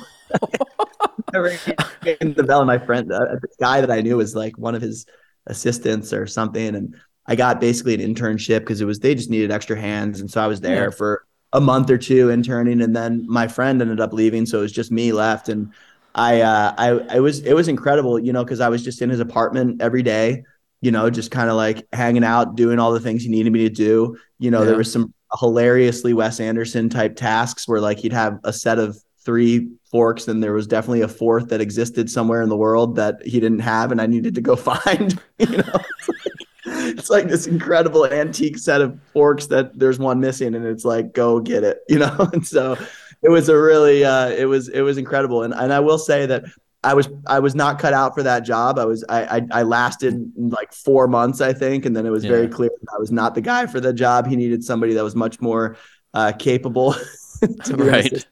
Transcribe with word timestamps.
the 2.03 2.43
bell, 2.43 2.61
and 2.61 2.67
my 2.67 2.77
friend, 2.77 3.11
uh, 3.11 3.35
the 3.41 3.47
guy 3.59 3.81
that 3.81 3.91
I 3.91 4.01
knew 4.01 4.17
was 4.17 4.35
like 4.35 4.57
one 4.57 4.75
of 4.75 4.81
his 4.81 5.05
assistants 5.47 6.13
or 6.13 6.27
something, 6.27 6.75
and 6.75 6.95
I 7.27 7.35
got 7.35 7.59
basically 7.59 7.93
an 7.95 8.01
internship 8.01 8.59
because 8.59 8.81
it 8.81 8.85
was 8.85 8.99
they 8.99 9.15
just 9.15 9.29
needed 9.29 9.51
extra 9.51 9.79
hands, 9.79 10.19
and 10.19 10.29
so 10.29 10.41
I 10.41 10.47
was 10.47 10.61
there 10.61 10.85
yeah. 10.85 10.89
for 10.89 11.25
a 11.53 11.61
month 11.61 11.89
or 11.89 11.97
two 11.97 12.29
interning, 12.29 12.81
and 12.81 12.95
then 12.95 13.25
my 13.27 13.47
friend 13.47 13.81
ended 13.81 13.99
up 13.99 14.13
leaving, 14.13 14.45
so 14.45 14.59
it 14.59 14.63
was 14.63 14.71
just 14.71 14.91
me 14.91 15.11
left, 15.11 15.49
and 15.49 15.71
I, 16.15 16.41
uh, 16.41 16.73
I, 16.77 16.87
I 17.15 17.19
was, 17.19 17.41
it 17.41 17.53
was 17.53 17.67
incredible, 17.67 18.17
you 18.17 18.31
know, 18.31 18.43
because 18.43 18.61
I 18.61 18.69
was 18.69 18.83
just 18.83 19.01
in 19.01 19.09
his 19.09 19.19
apartment 19.19 19.81
every 19.81 20.01
day, 20.01 20.43
you 20.79 20.89
know, 20.89 21.09
just 21.09 21.29
kind 21.29 21.49
of 21.49 21.57
like 21.57 21.85
hanging 21.91 22.23
out, 22.23 22.55
doing 22.55 22.79
all 22.79 22.93
the 22.93 23.01
things 23.01 23.23
he 23.23 23.29
needed 23.29 23.51
me 23.51 23.67
to 23.67 23.69
do. 23.69 24.17
You 24.39 24.49
know, 24.49 24.59
yeah. 24.59 24.67
there 24.67 24.77
was 24.77 24.91
some 24.91 25.13
hilariously 25.39 26.13
Wes 26.13 26.39
Anderson 26.39 26.89
type 26.89 27.17
tasks 27.17 27.67
where 27.67 27.81
like 27.81 27.97
he'd 27.97 28.13
have 28.13 28.39
a 28.45 28.53
set 28.53 28.79
of 28.79 28.97
three 29.25 29.71
forks 29.89 30.27
and 30.27 30.41
there 30.41 30.53
was 30.53 30.67
definitely 30.67 31.01
a 31.01 31.07
fourth 31.07 31.49
that 31.49 31.59
existed 31.59 32.09
somewhere 32.09 32.41
in 32.41 32.49
the 32.49 32.55
world 32.55 32.95
that 32.95 33.21
he 33.25 33.39
didn't 33.39 33.59
have 33.59 33.91
and 33.91 33.99
I 33.99 34.05
needed 34.05 34.35
to 34.35 34.41
go 34.41 34.55
find 34.55 35.19
you 35.39 35.57
know 35.57 35.79
it's 36.67 37.09
like, 37.09 37.27
this 37.27 37.47
incredible 37.47 38.05
antique 38.05 38.57
set 38.57 38.81
of 38.81 38.99
forks 39.11 39.47
that 39.47 39.77
there's 39.77 39.99
one 39.99 40.19
missing 40.19 40.55
and 40.55 40.65
it's 40.65 40.85
like 40.85 41.13
go 41.13 41.39
get 41.39 41.63
it 41.63 41.79
you 41.89 41.99
know 41.99 42.29
and 42.31 42.45
so 42.45 42.77
it 43.23 43.29
was 43.29 43.49
a 43.49 43.59
really 43.59 44.05
uh, 44.05 44.29
it 44.29 44.45
was 44.45 44.69
it 44.69 44.81
was 44.81 44.97
incredible 44.97 45.43
and 45.43 45.53
and 45.53 45.73
I 45.73 45.79
will 45.79 45.97
say 45.97 46.25
that 46.27 46.45
I 46.83 46.93
was 46.93 47.09
I 47.25 47.39
was 47.39 47.55
not 47.55 47.79
cut 47.79 47.93
out 47.93 48.13
for 48.13 48.21
that 48.21 48.41
job. 48.41 48.77
I 48.77 48.85
was 48.85 49.03
I 49.09 49.37
I, 49.37 49.47
I 49.51 49.63
lasted 49.63 50.31
like 50.37 50.71
four 50.71 51.07
months, 51.07 51.41
I 51.41 51.51
think, 51.51 51.87
and 51.87 51.95
then 51.95 52.05
it 52.05 52.11
was 52.11 52.23
yeah. 52.23 52.29
very 52.29 52.47
clear 52.47 52.69
I 52.93 52.99
was 52.99 53.11
not 53.11 53.33
the 53.33 53.41
guy 53.41 53.65
for 53.65 53.79
the 53.79 53.91
job. 53.91 54.27
He 54.27 54.35
needed 54.35 54.63
somebody 54.63 54.93
that 54.93 55.03
was 55.03 55.15
much 55.15 55.41
more 55.41 55.77
uh, 56.13 56.33
capable 56.33 56.95
right 57.71 58.25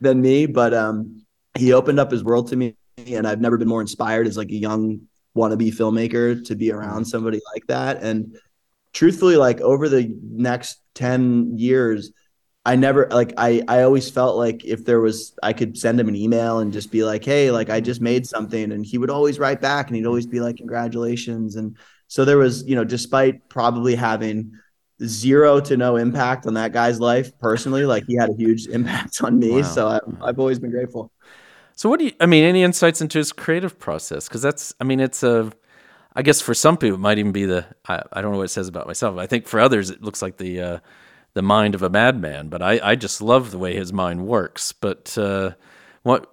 than 0.00 0.20
me, 0.20 0.46
but 0.46 0.74
um, 0.74 1.24
he 1.56 1.72
opened 1.72 2.00
up 2.00 2.10
his 2.10 2.24
world 2.24 2.48
to 2.48 2.56
me, 2.56 2.76
and 3.06 3.26
I've 3.26 3.40
never 3.40 3.58
been 3.58 3.68
more 3.68 3.80
inspired 3.80 4.26
as 4.26 4.36
like 4.36 4.50
a 4.50 4.56
young 4.56 5.00
wannabe 5.36 5.74
filmmaker 5.74 6.44
to 6.46 6.56
be 6.56 6.72
around 6.72 7.02
mm-hmm. 7.02 7.04
somebody 7.04 7.40
like 7.54 7.66
that. 7.68 8.02
And 8.02 8.36
truthfully, 8.92 9.36
like 9.36 9.60
over 9.60 9.88
the 9.88 10.14
next 10.22 10.80
ten 10.94 11.56
years, 11.58 12.12
I 12.64 12.76
never 12.76 13.06
like 13.10 13.32
I 13.36 13.62
I 13.68 13.82
always 13.82 14.10
felt 14.10 14.36
like 14.36 14.64
if 14.64 14.84
there 14.84 15.00
was 15.00 15.34
I 15.42 15.52
could 15.52 15.78
send 15.78 16.00
him 16.00 16.08
an 16.08 16.16
email 16.16 16.58
and 16.58 16.72
just 16.72 16.90
be 16.90 17.04
like, 17.04 17.24
hey, 17.24 17.50
like 17.50 17.70
I 17.70 17.80
just 17.80 18.00
made 18.00 18.26
something, 18.26 18.72
and 18.72 18.84
he 18.84 18.98
would 18.98 19.10
always 19.10 19.38
write 19.38 19.60
back, 19.60 19.86
and 19.86 19.96
he'd 19.96 20.06
always 20.06 20.26
be 20.26 20.40
like, 20.40 20.56
congratulations, 20.56 21.56
and 21.56 21.76
so 22.08 22.24
there 22.24 22.38
was 22.38 22.66
you 22.66 22.74
know 22.74 22.84
despite 22.84 23.48
probably 23.48 23.94
having 23.94 24.52
zero 25.04 25.60
to 25.60 25.76
no 25.76 25.96
impact 25.96 26.46
on 26.46 26.54
that 26.54 26.72
guy's 26.72 27.00
life 27.00 27.36
personally. 27.38 27.84
Like 27.84 28.04
he 28.06 28.16
had 28.16 28.30
a 28.30 28.34
huge 28.34 28.66
impact 28.70 29.22
on 29.22 29.38
me. 29.38 29.50
Wow. 29.50 29.62
So 29.62 29.88
I, 29.88 30.00
I've 30.22 30.38
always 30.38 30.58
been 30.58 30.70
grateful. 30.70 31.10
So 31.74 31.90
what 31.90 31.98
do 31.98 32.06
you, 32.06 32.12
I 32.20 32.26
mean, 32.26 32.44
any 32.44 32.62
insights 32.62 33.00
into 33.00 33.18
his 33.18 33.32
creative 33.32 33.78
process? 33.78 34.28
Cause 34.28 34.40
that's, 34.40 34.74
I 34.80 34.84
mean, 34.84 35.00
it's 35.00 35.22
a, 35.22 35.52
I 36.14 36.22
guess 36.22 36.40
for 36.40 36.54
some 36.54 36.78
people 36.78 36.94
it 36.94 37.00
might 37.00 37.18
even 37.18 37.32
be 37.32 37.44
the, 37.44 37.66
I, 37.86 38.02
I 38.12 38.22
don't 38.22 38.32
know 38.32 38.38
what 38.38 38.44
it 38.44 38.48
says 38.48 38.68
about 38.68 38.86
myself. 38.86 39.18
I 39.18 39.26
think 39.26 39.46
for 39.46 39.60
others, 39.60 39.90
it 39.90 40.02
looks 40.02 40.22
like 40.22 40.38
the, 40.38 40.60
uh, 40.60 40.78
the 41.34 41.42
mind 41.42 41.74
of 41.74 41.82
a 41.82 41.90
madman, 41.90 42.48
but 42.48 42.62
I, 42.62 42.80
I 42.82 42.94
just 42.94 43.20
love 43.20 43.50
the 43.50 43.58
way 43.58 43.76
his 43.76 43.92
mind 43.92 44.26
works. 44.26 44.72
But, 44.72 45.18
uh, 45.18 45.50
what, 46.02 46.32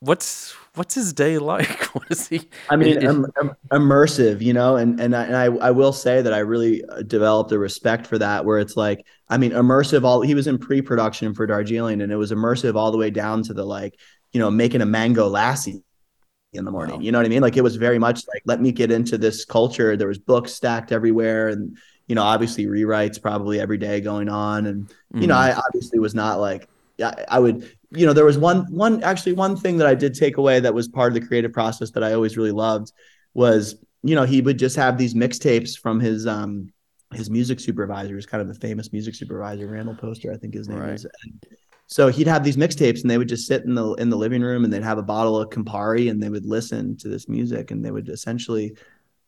what's, 0.00 0.56
what's 0.74 0.94
his 0.94 1.12
day 1.12 1.38
like? 1.38 1.82
what 1.94 2.04
is 2.10 2.28
he? 2.28 2.48
I 2.70 2.76
mean, 2.76 2.98
immersive, 3.70 4.40
you 4.40 4.52
know, 4.52 4.76
and 4.76 5.00
and 5.00 5.14
I, 5.14 5.24
and 5.24 5.36
I 5.36 5.44
I 5.66 5.70
will 5.70 5.92
say 5.92 6.22
that 6.22 6.32
I 6.32 6.38
really 6.38 6.84
uh, 6.84 7.02
developed 7.02 7.52
a 7.52 7.58
respect 7.58 8.06
for 8.06 8.18
that, 8.18 8.44
where 8.44 8.58
it's 8.58 8.76
like, 8.76 9.06
I 9.28 9.38
mean, 9.38 9.52
immersive. 9.52 10.04
All 10.04 10.22
he 10.22 10.34
was 10.34 10.46
in 10.46 10.58
pre-production 10.58 11.34
for 11.34 11.46
Darjeeling, 11.46 12.00
and 12.00 12.12
it 12.12 12.16
was 12.16 12.32
immersive 12.32 12.74
all 12.74 12.90
the 12.90 12.98
way 12.98 13.10
down 13.10 13.42
to 13.44 13.54
the 13.54 13.64
like, 13.64 13.98
you 14.32 14.40
know, 14.40 14.50
making 14.50 14.80
a 14.80 14.86
mango 14.86 15.28
lassi 15.28 15.82
in 16.52 16.64
the 16.64 16.70
morning. 16.70 16.96
Wow. 16.96 17.02
You 17.02 17.12
know 17.12 17.18
what 17.18 17.26
I 17.26 17.30
mean? 17.30 17.42
Like 17.42 17.56
it 17.56 17.62
was 17.62 17.76
very 17.76 17.98
much 17.98 18.22
like, 18.28 18.42
let 18.44 18.60
me 18.60 18.72
get 18.72 18.90
into 18.90 19.16
this 19.16 19.44
culture. 19.44 19.96
There 19.96 20.08
was 20.08 20.18
books 20.18 20.52
stacked 20.52 20.92
everywhere, 20.92 21.48
and 21.48 21.76
you 22.06 22.14
know, 22.14 22.22
obviously 22.22 22.66
rewrites 22.66 23.20
probably 23.20 23.60
every 23.60 23.78
day 23.78 24.00
going 24.00 24.28
on, 24.28 24.66
and 24.66 24.88
you 25.12 25.20
mm-hmm. 25.20 25.28
know, 25.28 25.36
I 25.36 25.54
obviously 25.54 25.98
was 25.98 26.14
not 26.14 26.40
like 26.40 26.68
I, 27.02 27.24
I 27.28 27.38
would 27.38 27.70
you 27.94 28.06
know, 28.06 28.12
there 28.12 28.24
was 28.24 28.38
one 28.38 28.64
one 28.72 29.02
actually 29.02 29.32
one 29.32 29.56
thing 29.56 29.76
that 29.78 29.86
I 29.86 29.94
did 29.94 30.14
take 30.14 30.36
away 30.36 30.60
that 30.60 30.74
was 30.74 30.88
part 30.88 31.14
of 31.14 31.20
the 31.20 31.26
creative 31.26 31.52
process 31.52 31.90
that 31.92 32.04
I 32.04 32.12
always 32.14 32.36
really 32.36 32.52
loved 32.52 32.92
was 33.34 33.76
you 34.02 34.16
know, 34.16 34.24
he 34.24 34.40
would 34.40 34.58
just 34.58 34.76
have 34.76 34.98
these 34.98 35.14
mixtapes 35.14 35.78
from 35.78 36.00
his 36.00 36.26
um 36.26 36.72
his 37.12 37.30
music 37.30 37.60
supervisor, 37.60 38.16
is 38.16 38.26
kind 38.26 38.40
of 38.40 38.48
the 38.48 38.54
famous 38.54 38.92
music 38.92 39.14
supervisor, 39.14 39.66
Randall 39.66 39.94
Poster, 39.94 40.32
I 40.32 40.36
think 40.36 40.54
his 40.54 40.68
name 40.68 40.78
right. 40.78 40.94
is. 40.94 41.06
So 41.86 42.08
he'd 42.08 42.26
have 42.26 42.42
these 42.42 42.56
mixtapes 42.56 43.02
and 43.02 43.10
they 43.10 43.18
would 43.18 43.28
just 43.28 43.46
sit 43.46 43.64
in 43.64 43.74
the 43.74 43.92
in 43.94 44.08
the 44.08 44.16
living 44.16 44.42
room 44.42 44.64
and 44.64 44.72
they'd 44.72 44.82
have 44.82 44.98
a 44.98 45.02
bottle 45.02 45.38
of 45.38 45.50
Campari 45.50 46.10
and 46.10 46.22
they 46.22 46.30
would 46.30 46.46
listen 46.46 46.96
to 46.98 47.08
this 47.08 47.28
music 47.28 47.70
and 47.70 47.84
they 47.84 47.90
would 47.90 48.08
essentially 48.08 48.76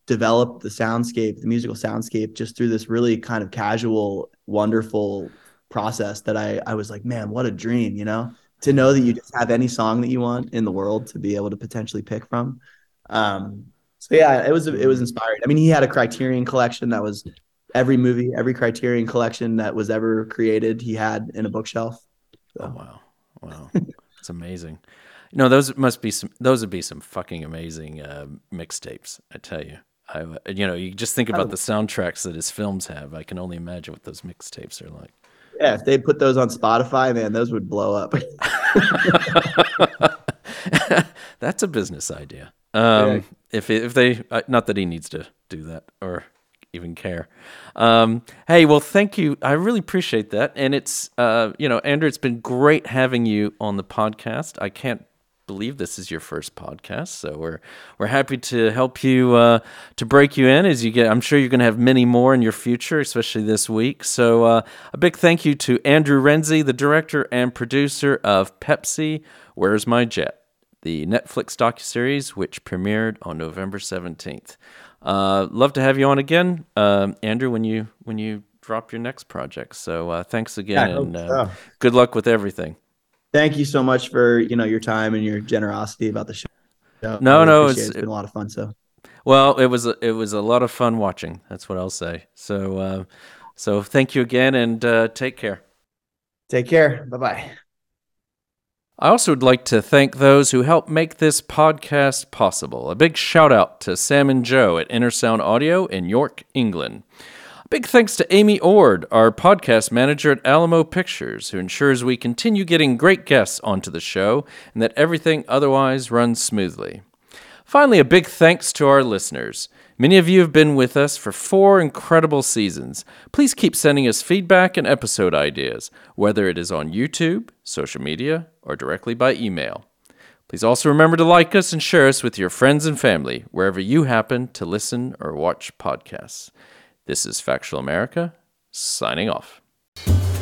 develop 0.06 0.60
the 0.60 0.68
soundscape, 0.68 1.40
the 1.40 1.46
musical 1.46 1.76
soundscape 1.76 2.34
just 2.34 2.56
through 2.56 2.68
this 2.68 2.88
really 2.88 3.16
kind 3.16 3.42
of 3.42 3.50
casual, 3.50 4.30
wonderful 4.46 5.30
process 5.68 6.22
that 6.22 6.36
I 6.36 6.60
I 6.66 6.74
was 6.74 6.90
like, 6.90 7.04
man, 7.04 7.30
what 7.30 7.46
a 7.46 7.50
dream, 7.50 7.96
you 7.96 8.04
know? 8.04 8.32
To 8.64 8.72
know 8.72 8.92
that 8.92 9.00
you 9.00 9.12
just 9.12 9.34
have 9.34 9.50
any 9.50 9.68
song 9.68 10.00
that 10.00 10.08
you 10.08 10.20
want 10.20 10.52
in 10.52 10.64
the 10.64 10.72
world 10.72 11.06
to 11.08 11.18
be 11.18 11.36
able 11.36 11.50
to 11.50 11.56
potentially 11.56 12.02
pick 12.02 12.26
from. 12.26 12.60
Um 13.08 13.66
so 13.98 14.14
yeah, 14.14 14.46
it 14.46 14.52
was 14.52 14.66
it 14.66 14.86
was 14.86 15.00
inspiring. 15.00 15.40
I 15.42 15.46
mean, 15.46 15.56
he 15.56 15.68
had 15.68 15.82
a 15.82 15.88
Criterion 15.88 16.44
collection 16.44 16.90
that 16.90 17.02
was 17.02 17.26
every 17.74 17.96
movie, 17.96 18.32
every 18.36 18.52
Criterion 18.52 19.06
collection 19.06 19.56
that 19.56 19.74
was 19.74 19.88
ever 19.88 20.26
created, 20.26 20.82
he 20.82 20.94
had 20.94 21.30
in 21.34 21.46
a 21.46 21.48
bookshelf. 21.48 21.98
So. 22.56 22.64
Oh 22.64 22.70
wow, 22.76 23.00
wow, 23.40 23.70
it's 24.20 24.28
amazing. 24.28 24.78
You 25.30 25.38
know, 25.38 25.48
those 25.48 25.74
must 25.78 26.02
be 26.02 26.10
some. 26.10 26.30
Those 26.38 26.60
would 26.60 26.68
be 26.68 26.82
some 26.82 27.00
fucking 27.00 27.44
amazing 27.44 28.02
uh, 28.02 28.26
mixtapes. 28.52 29.20
I 29.32 29.38
tell 29.38 29.64
you. 29.64 29.78
I, 30.06 30.26
you 30.46 30.66
know, 30.66 30.74
you 30.74 30.90
just 30.92 31.14
think 31.14 31.30
about 31.30 31.46
oh. 31.46 31.50
the 31.50 31.56
soundtracks 31.56 32.24
that 32.24 32.34
his 32.34 32.50
films 32.50 32.88
have. 32.88 33.14
I 33.14 33.22
can 33.22 33.38
only 33.38 33.56
imagine 33.56 33.94
what 33.94 34.02
those 34.02 34.20
mixtapes 34.20 34.82
are 34.82 34.90
like. 34.90 35.14
Yeah, 35.60 35.74
if 35.74 35.84
they 35.84 35.98
put 35.98 36.18
those 36.18 36.36
on 36.36 36.48
Spotify, 36.48 37.14
man, 37.14 37.32
those 37.32 37.52
would 37.52 37.68
blow 37.68 37.94
up. 37.94 38.14
That's 41.38 41.62
a 41.62 41.68
business 41.68 42.10
idea. 42.10 42.52
Um, 42.72 43.08
yeah. 43.08 43.20
If 43.52 43.70
if 43.70 43.94
they, 43.94 44.22
uh, 44.30 44.42
not 44.48 44.66
that 44.66 44.76
he 44.76 44.84
needs 44.84 45.08
to 45.10 45.26
do 45.48 45.62
that 45.64 45.84
or 46.00 46.24
even 46.72 46.94
care. 46.94 47.28
Um, 47.76 48.22
hey, 48.48 48.64
well, 48.64 48.80
thank 48.80 49.16
you. 49.16 49.36
I 49.40 49.52
really 49.52 49.78
appreciate 49.78 50.30
that. 50.30 50.52
And 50.56 50.74
it's, 50.74 51.08
uh, 51.16 51.52
you 51.58 51.68
know, 51.68 51.78
Andrew, 51.78 52.08
it's 52.08 52.18
been 52.18 52.40
great 52.40 52.88
having 52.88 53.26
you 53.26 53.54
on 53.60 53.76
the 53.76 53.84
podcast. 53.84 54.58
I 54.60 54.68
can't 54.68 55.04
believe 55.46 55.76
this 55.76 55.98
is 55.98 56.10
your 56.10 56.20
first 56.20 56.54
podcast, 56.54 57.08
so 57.08 57.36
we're 57.36 57.60
we're 57.98 58.06
happy 58.06 58.36
to 58.38 58.70
help 58.70 59.02
you 59.02 59.34
uh, 59.34 59.58
to 59.96 60.06
break 60.06 60.36
you 60.36 60.46
in 60.48 60.66
as 60.66 60.84
you 60.84 60.90
get. 60.90 61.06
I'm 61.10 61.20
sure 61.20 61.38
you're 61.38 61.48
going 61.48 61.60
to 61.60 61.64
have 61.64 61.78
many 61.78 62.04
more 62.04 62.34
in 62.34 62.42
your 62.42 62.52
future, 62.52 63.00
especially 63.00 63.42
this 63.42 63.68
week. 63.68 64.04
So 64.04 64.44
uh, 64.44 64.62
a 64.92 64.98
big 64.98 65.16
thank 65.16 65.44
you 65.44 65.54
to 65.56 65.80
Andrew 65.84 66.22
Renzi, 66.22 66.64
the 66.64 66.72
director 66.72 67.28
and 67.30 67.54
producer 67.54 68.20
of 68.24 68.58
Pepsi. 68.60 69.22
Where's 69.54 69.86
My 69.86 70.04
Jet? 70.04 70.40
The 70.82 71.06
Netflix 71.06 71.56
docuseries, 71.56 72.30
which 72.30 72.64
premiered 72.64 73.16
on 73.22 73.38
November 73.38 73.78
17th. 73.78 74.56
Uh, 75.00 75.48
love 75.50 75.72
to 75.74 75.80
have 75.80 75.98
you 75.98 76.06
on 76.06 76.18
again, 76.18 76.64
uh, 76.76 77.12
Andrew, 77.22 77.50
when 77.50 77.64
you 77.64 77.88
when 78.02 78.18
you 78.18 78.42
drop 78.60 78.92
your 78.92 79.00
next 79.00 79.24
project. 79.24 79.76
So 79.76 80.10
uh, 80.10 80.22
thanks 80.24 80.58
again, 80.58 80.88
yeah, 80.88 80.96
and 80.96 81.16
uh, 81.16 81.28
so. 81.28 81.50
good 81.78 81.94
luck 81.94 82.14
with 82.14 82.26
everything. 82.26 82.76
Thank 83.34 83.56
you 83.58 83.64
so 83.64 83.82
much 83.82 84.10
for 84.10 84.38
you 84.38 84.54
know 84.54 84.62
your 84.62 84.78
time 84.78 85.12
and 85.14 85.24
your 85.24 85.40
generosity 85.40 86.08
about 86.08 86.28
the 86.28 86.34
show. 86.34 86.46
No, 87.02 87.18
really 87.20 87.46
no, 87.46 87.66
it's, 87.66 87.80
it. 87.80 87.86
it's 87.88 87.96
been 87.96 88.04
a 88.06 88.10
lot 88.10 88.24
of 88.24 88.30
fun. 88.30 88.48
So, 88.48 88.72
well, 89.24 89.56
it 89.56 89.66
was 89.66 89.86
a, 89.86 89.96
it 90.00 90.12
was 90.12 90.32
a 90.32 90.40
lot 90.40 90.62
of 90.62 90.70
fun 90.70 90.98
watching. 90.98 91.40
That's 91.50 91.68
what 91.68 91.76
I'll 91.76 91.90
say. 91.90 92.28
So, 92.34 92.78
uh, 92.78 93.04
so 93.56 93.82
thank 93.82 94.14
you 94.14 94.22
again, 94.22 94.54
and 94.54 94.84
uh, 94.84 95.08
take 95.08 95.36
care. 95.36 95.62
Take 96.48 96.68
care. 96.68 97.06
Bye 97.10 97.16
bye. 97.16 97.50
I 99.00 99.08
also 99.08 99.32
would 99.32 99.42
like 99.42 99.64
to 99.64 99.82
thank 99.82 100.18
those 100.18 100.52
who 100.52 100.62
helped 100.62 100.88
make 100.88 101.16
this 101.16 101.40
podcast 101.40 102.30
possible. 102.30 102.88
A 102.88 102.94
big 102.94 103.16
shout 103.16 103.50
out 103.50 103.80
to 103.80 103.96
Sam 103.96 104.30
and 104.30 104.44
Joe 104.44 104.78
at 104.78 104.88
Intersound 104.90 105.40
Audio 105.40 105.86
in 105.86 106.08
York, 106.08 106.44
England. 106.54 107.02
Big 107.70 107.86
thanks 107.86 108.14
to 108.16 108.34
Amy 108.34 108.60
Ord, 108.60 109.06
our 109.10 109.32
podcast 109.32 109.90
manager 109.90 110.30
at 110.30 110.46
Alamo 110.46 110.84
Pictures, 110.84 111.48
who 111.50 111.58
ensures 111.58 112.04
we 112.04 112.16
continue 112.16 112.62
getting 112.62 112.98
great 112.98 113.24
guests 113.24 113.58
onto 113.64 113.90
the 113.90 114.00
show 114.00 114.44
and 114.74 114.82
that 114.82 114.92
everything 114.96 115.44
otherwise 115.48 116.10
runs 116.10 116.42
smoothly. 116.42 117.00
Finally, 117.64 117.98
a 117.98 118.04
big 118.04 118.26
thanks 118.26 118.70
to 118.74 118.86
our 118.86 119.02
listeners. 119.02 119.70
Many 119.96 120.18
of 120.18 120.28
you 120.28 120.40
have 120.40 120.52
been 120.52 120.74
with 120.74 120.94
us 120.94 121.16
for 121.16 121.32
four 121.32 121.80
incredible 121.80 122.42
seasons. 122.42 123.02
Please 123.32 123.54
keep 123.54 123.74
sending 123.74 124.06
us 124.06 124.20
feedback 124.20 124.76
and 124.76 124.86
episode 124.86 125.34
ideas, 125.34 125.90
whether 126.16 126.46
it 126.46 126.58
is 126.58 126.70
on 126.70 126.92
YouTube, 126.92 127.48
social 127.64 128.02
media, 128.02 128.46
or 128.60 128.76
directly 128.76 129.14
by 129.14 129.32
email. 129.34 129.86
Please 130.48 130.62
also 130.62 130.90
remember 130.90 131.16
to 131.16 131.24
like 131.24 131.54
us 131.54 131.72
and 131.72 131.82
share 131.82 132.06
us 132.08 132.22
with 132.22 132.38
your 132.38 132.50
friends 132.50 132.84
and 132.84 133.00
family 133.00 133.46
wherever 133.50 133.80
you 133.80 134.04
happen 134.04 134.48
to 134.48 134.66
listen 134.66 135.16
or 135.18 135.34
watch 135.34 135.76
podcasts. 135.78 136.50
This 137.06 137.26
is 137.26 137.38
Factual 137.38 137.78
America, 137.78 138.32
signing 138.70 139.28
off. 139.28 139.60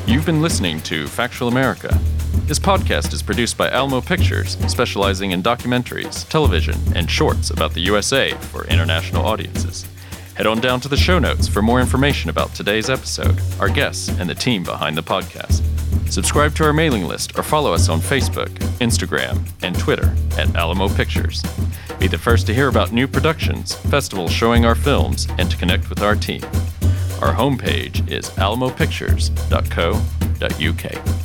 You've 0.06 0.24
been 0.24 0.40
listening 0.40 0.80
to 0.82 1.08
Factual 1.08 1.48
America. 1.48 1.98
This 2.46 2.60
podcast 2.60 3.12
is 3.12 3.20
produced 3.20 3.58
by 3.58 3.68
Alamo 3.68 4.00
Pictures, 4.00 4.56
specializing 4.68 5.32
in 5.32 5.42
documentaries, 5.42 6.28
television, 6.28 6.76
and 6.94 7.10
shorts 7.10 7.50
about 7.50 7.74
the 7.74 7.80
USA 7.80 8.30
for 8.52 8.64
international 8.68 9.26
audiences. 9.26 9.88
Head 10.36 10.46
on 10.46 10.60
down 10.60 10.78
to 10.82 10.88
the 10.88 10.96
show 10.96 11.18
notes 11.18 11.48
for 11.48 11.62
more 11.62 11.80
information 11.80 12.30
about 12.30 12.54
today's 12.54 12.88
episode, 12.88 13.40
our 13.58 13.68
guests, 13.68 14.08
and 14.20 14.30
the 14.30 14.34
team 14.36 14.62
behind 14.62 14.96
the 14.96 15.02
podcast. 15.02 15.62
Subscribe 16.12 16.54
to 16.56 16.64
our 16.64 16.74
mailing 16.74 17.06
list 17.06 17.38
or 17.38 17.42
follow 17.42 17.72
us 17.72 17.88
on 17.88 17.98
Facebook, 17.98 18.50
Instagram, 18.80 19.48
and 19.62 19.78
Twitter 19.78 20.14
at 20.36 20.54
Alamo 20.54 20.90
Pictures. 20.90 21.42
Be 21.98 22.06
the 22.06 22.18
first 22.18 22.46
to 22.48 22.54
hear 22.54 22.68
about 22.68 22.92
new 22.92 23.08
productions, 23.08 23.76
festivals 23.76 24.30
showing 24.30 24.66
our 24.66 24.74
films, 24.74 25.26
and 25.38 25.50
to 25.50 25.56
connect 25.56 25.88
with 25.88 26.02
our 26.02 26.14
team. 26.14 26.42
Our 27.22 27.32
homepage 27.32 28.06
is 28.10 28.28
alamopictures.co.uk. 28.32 31.21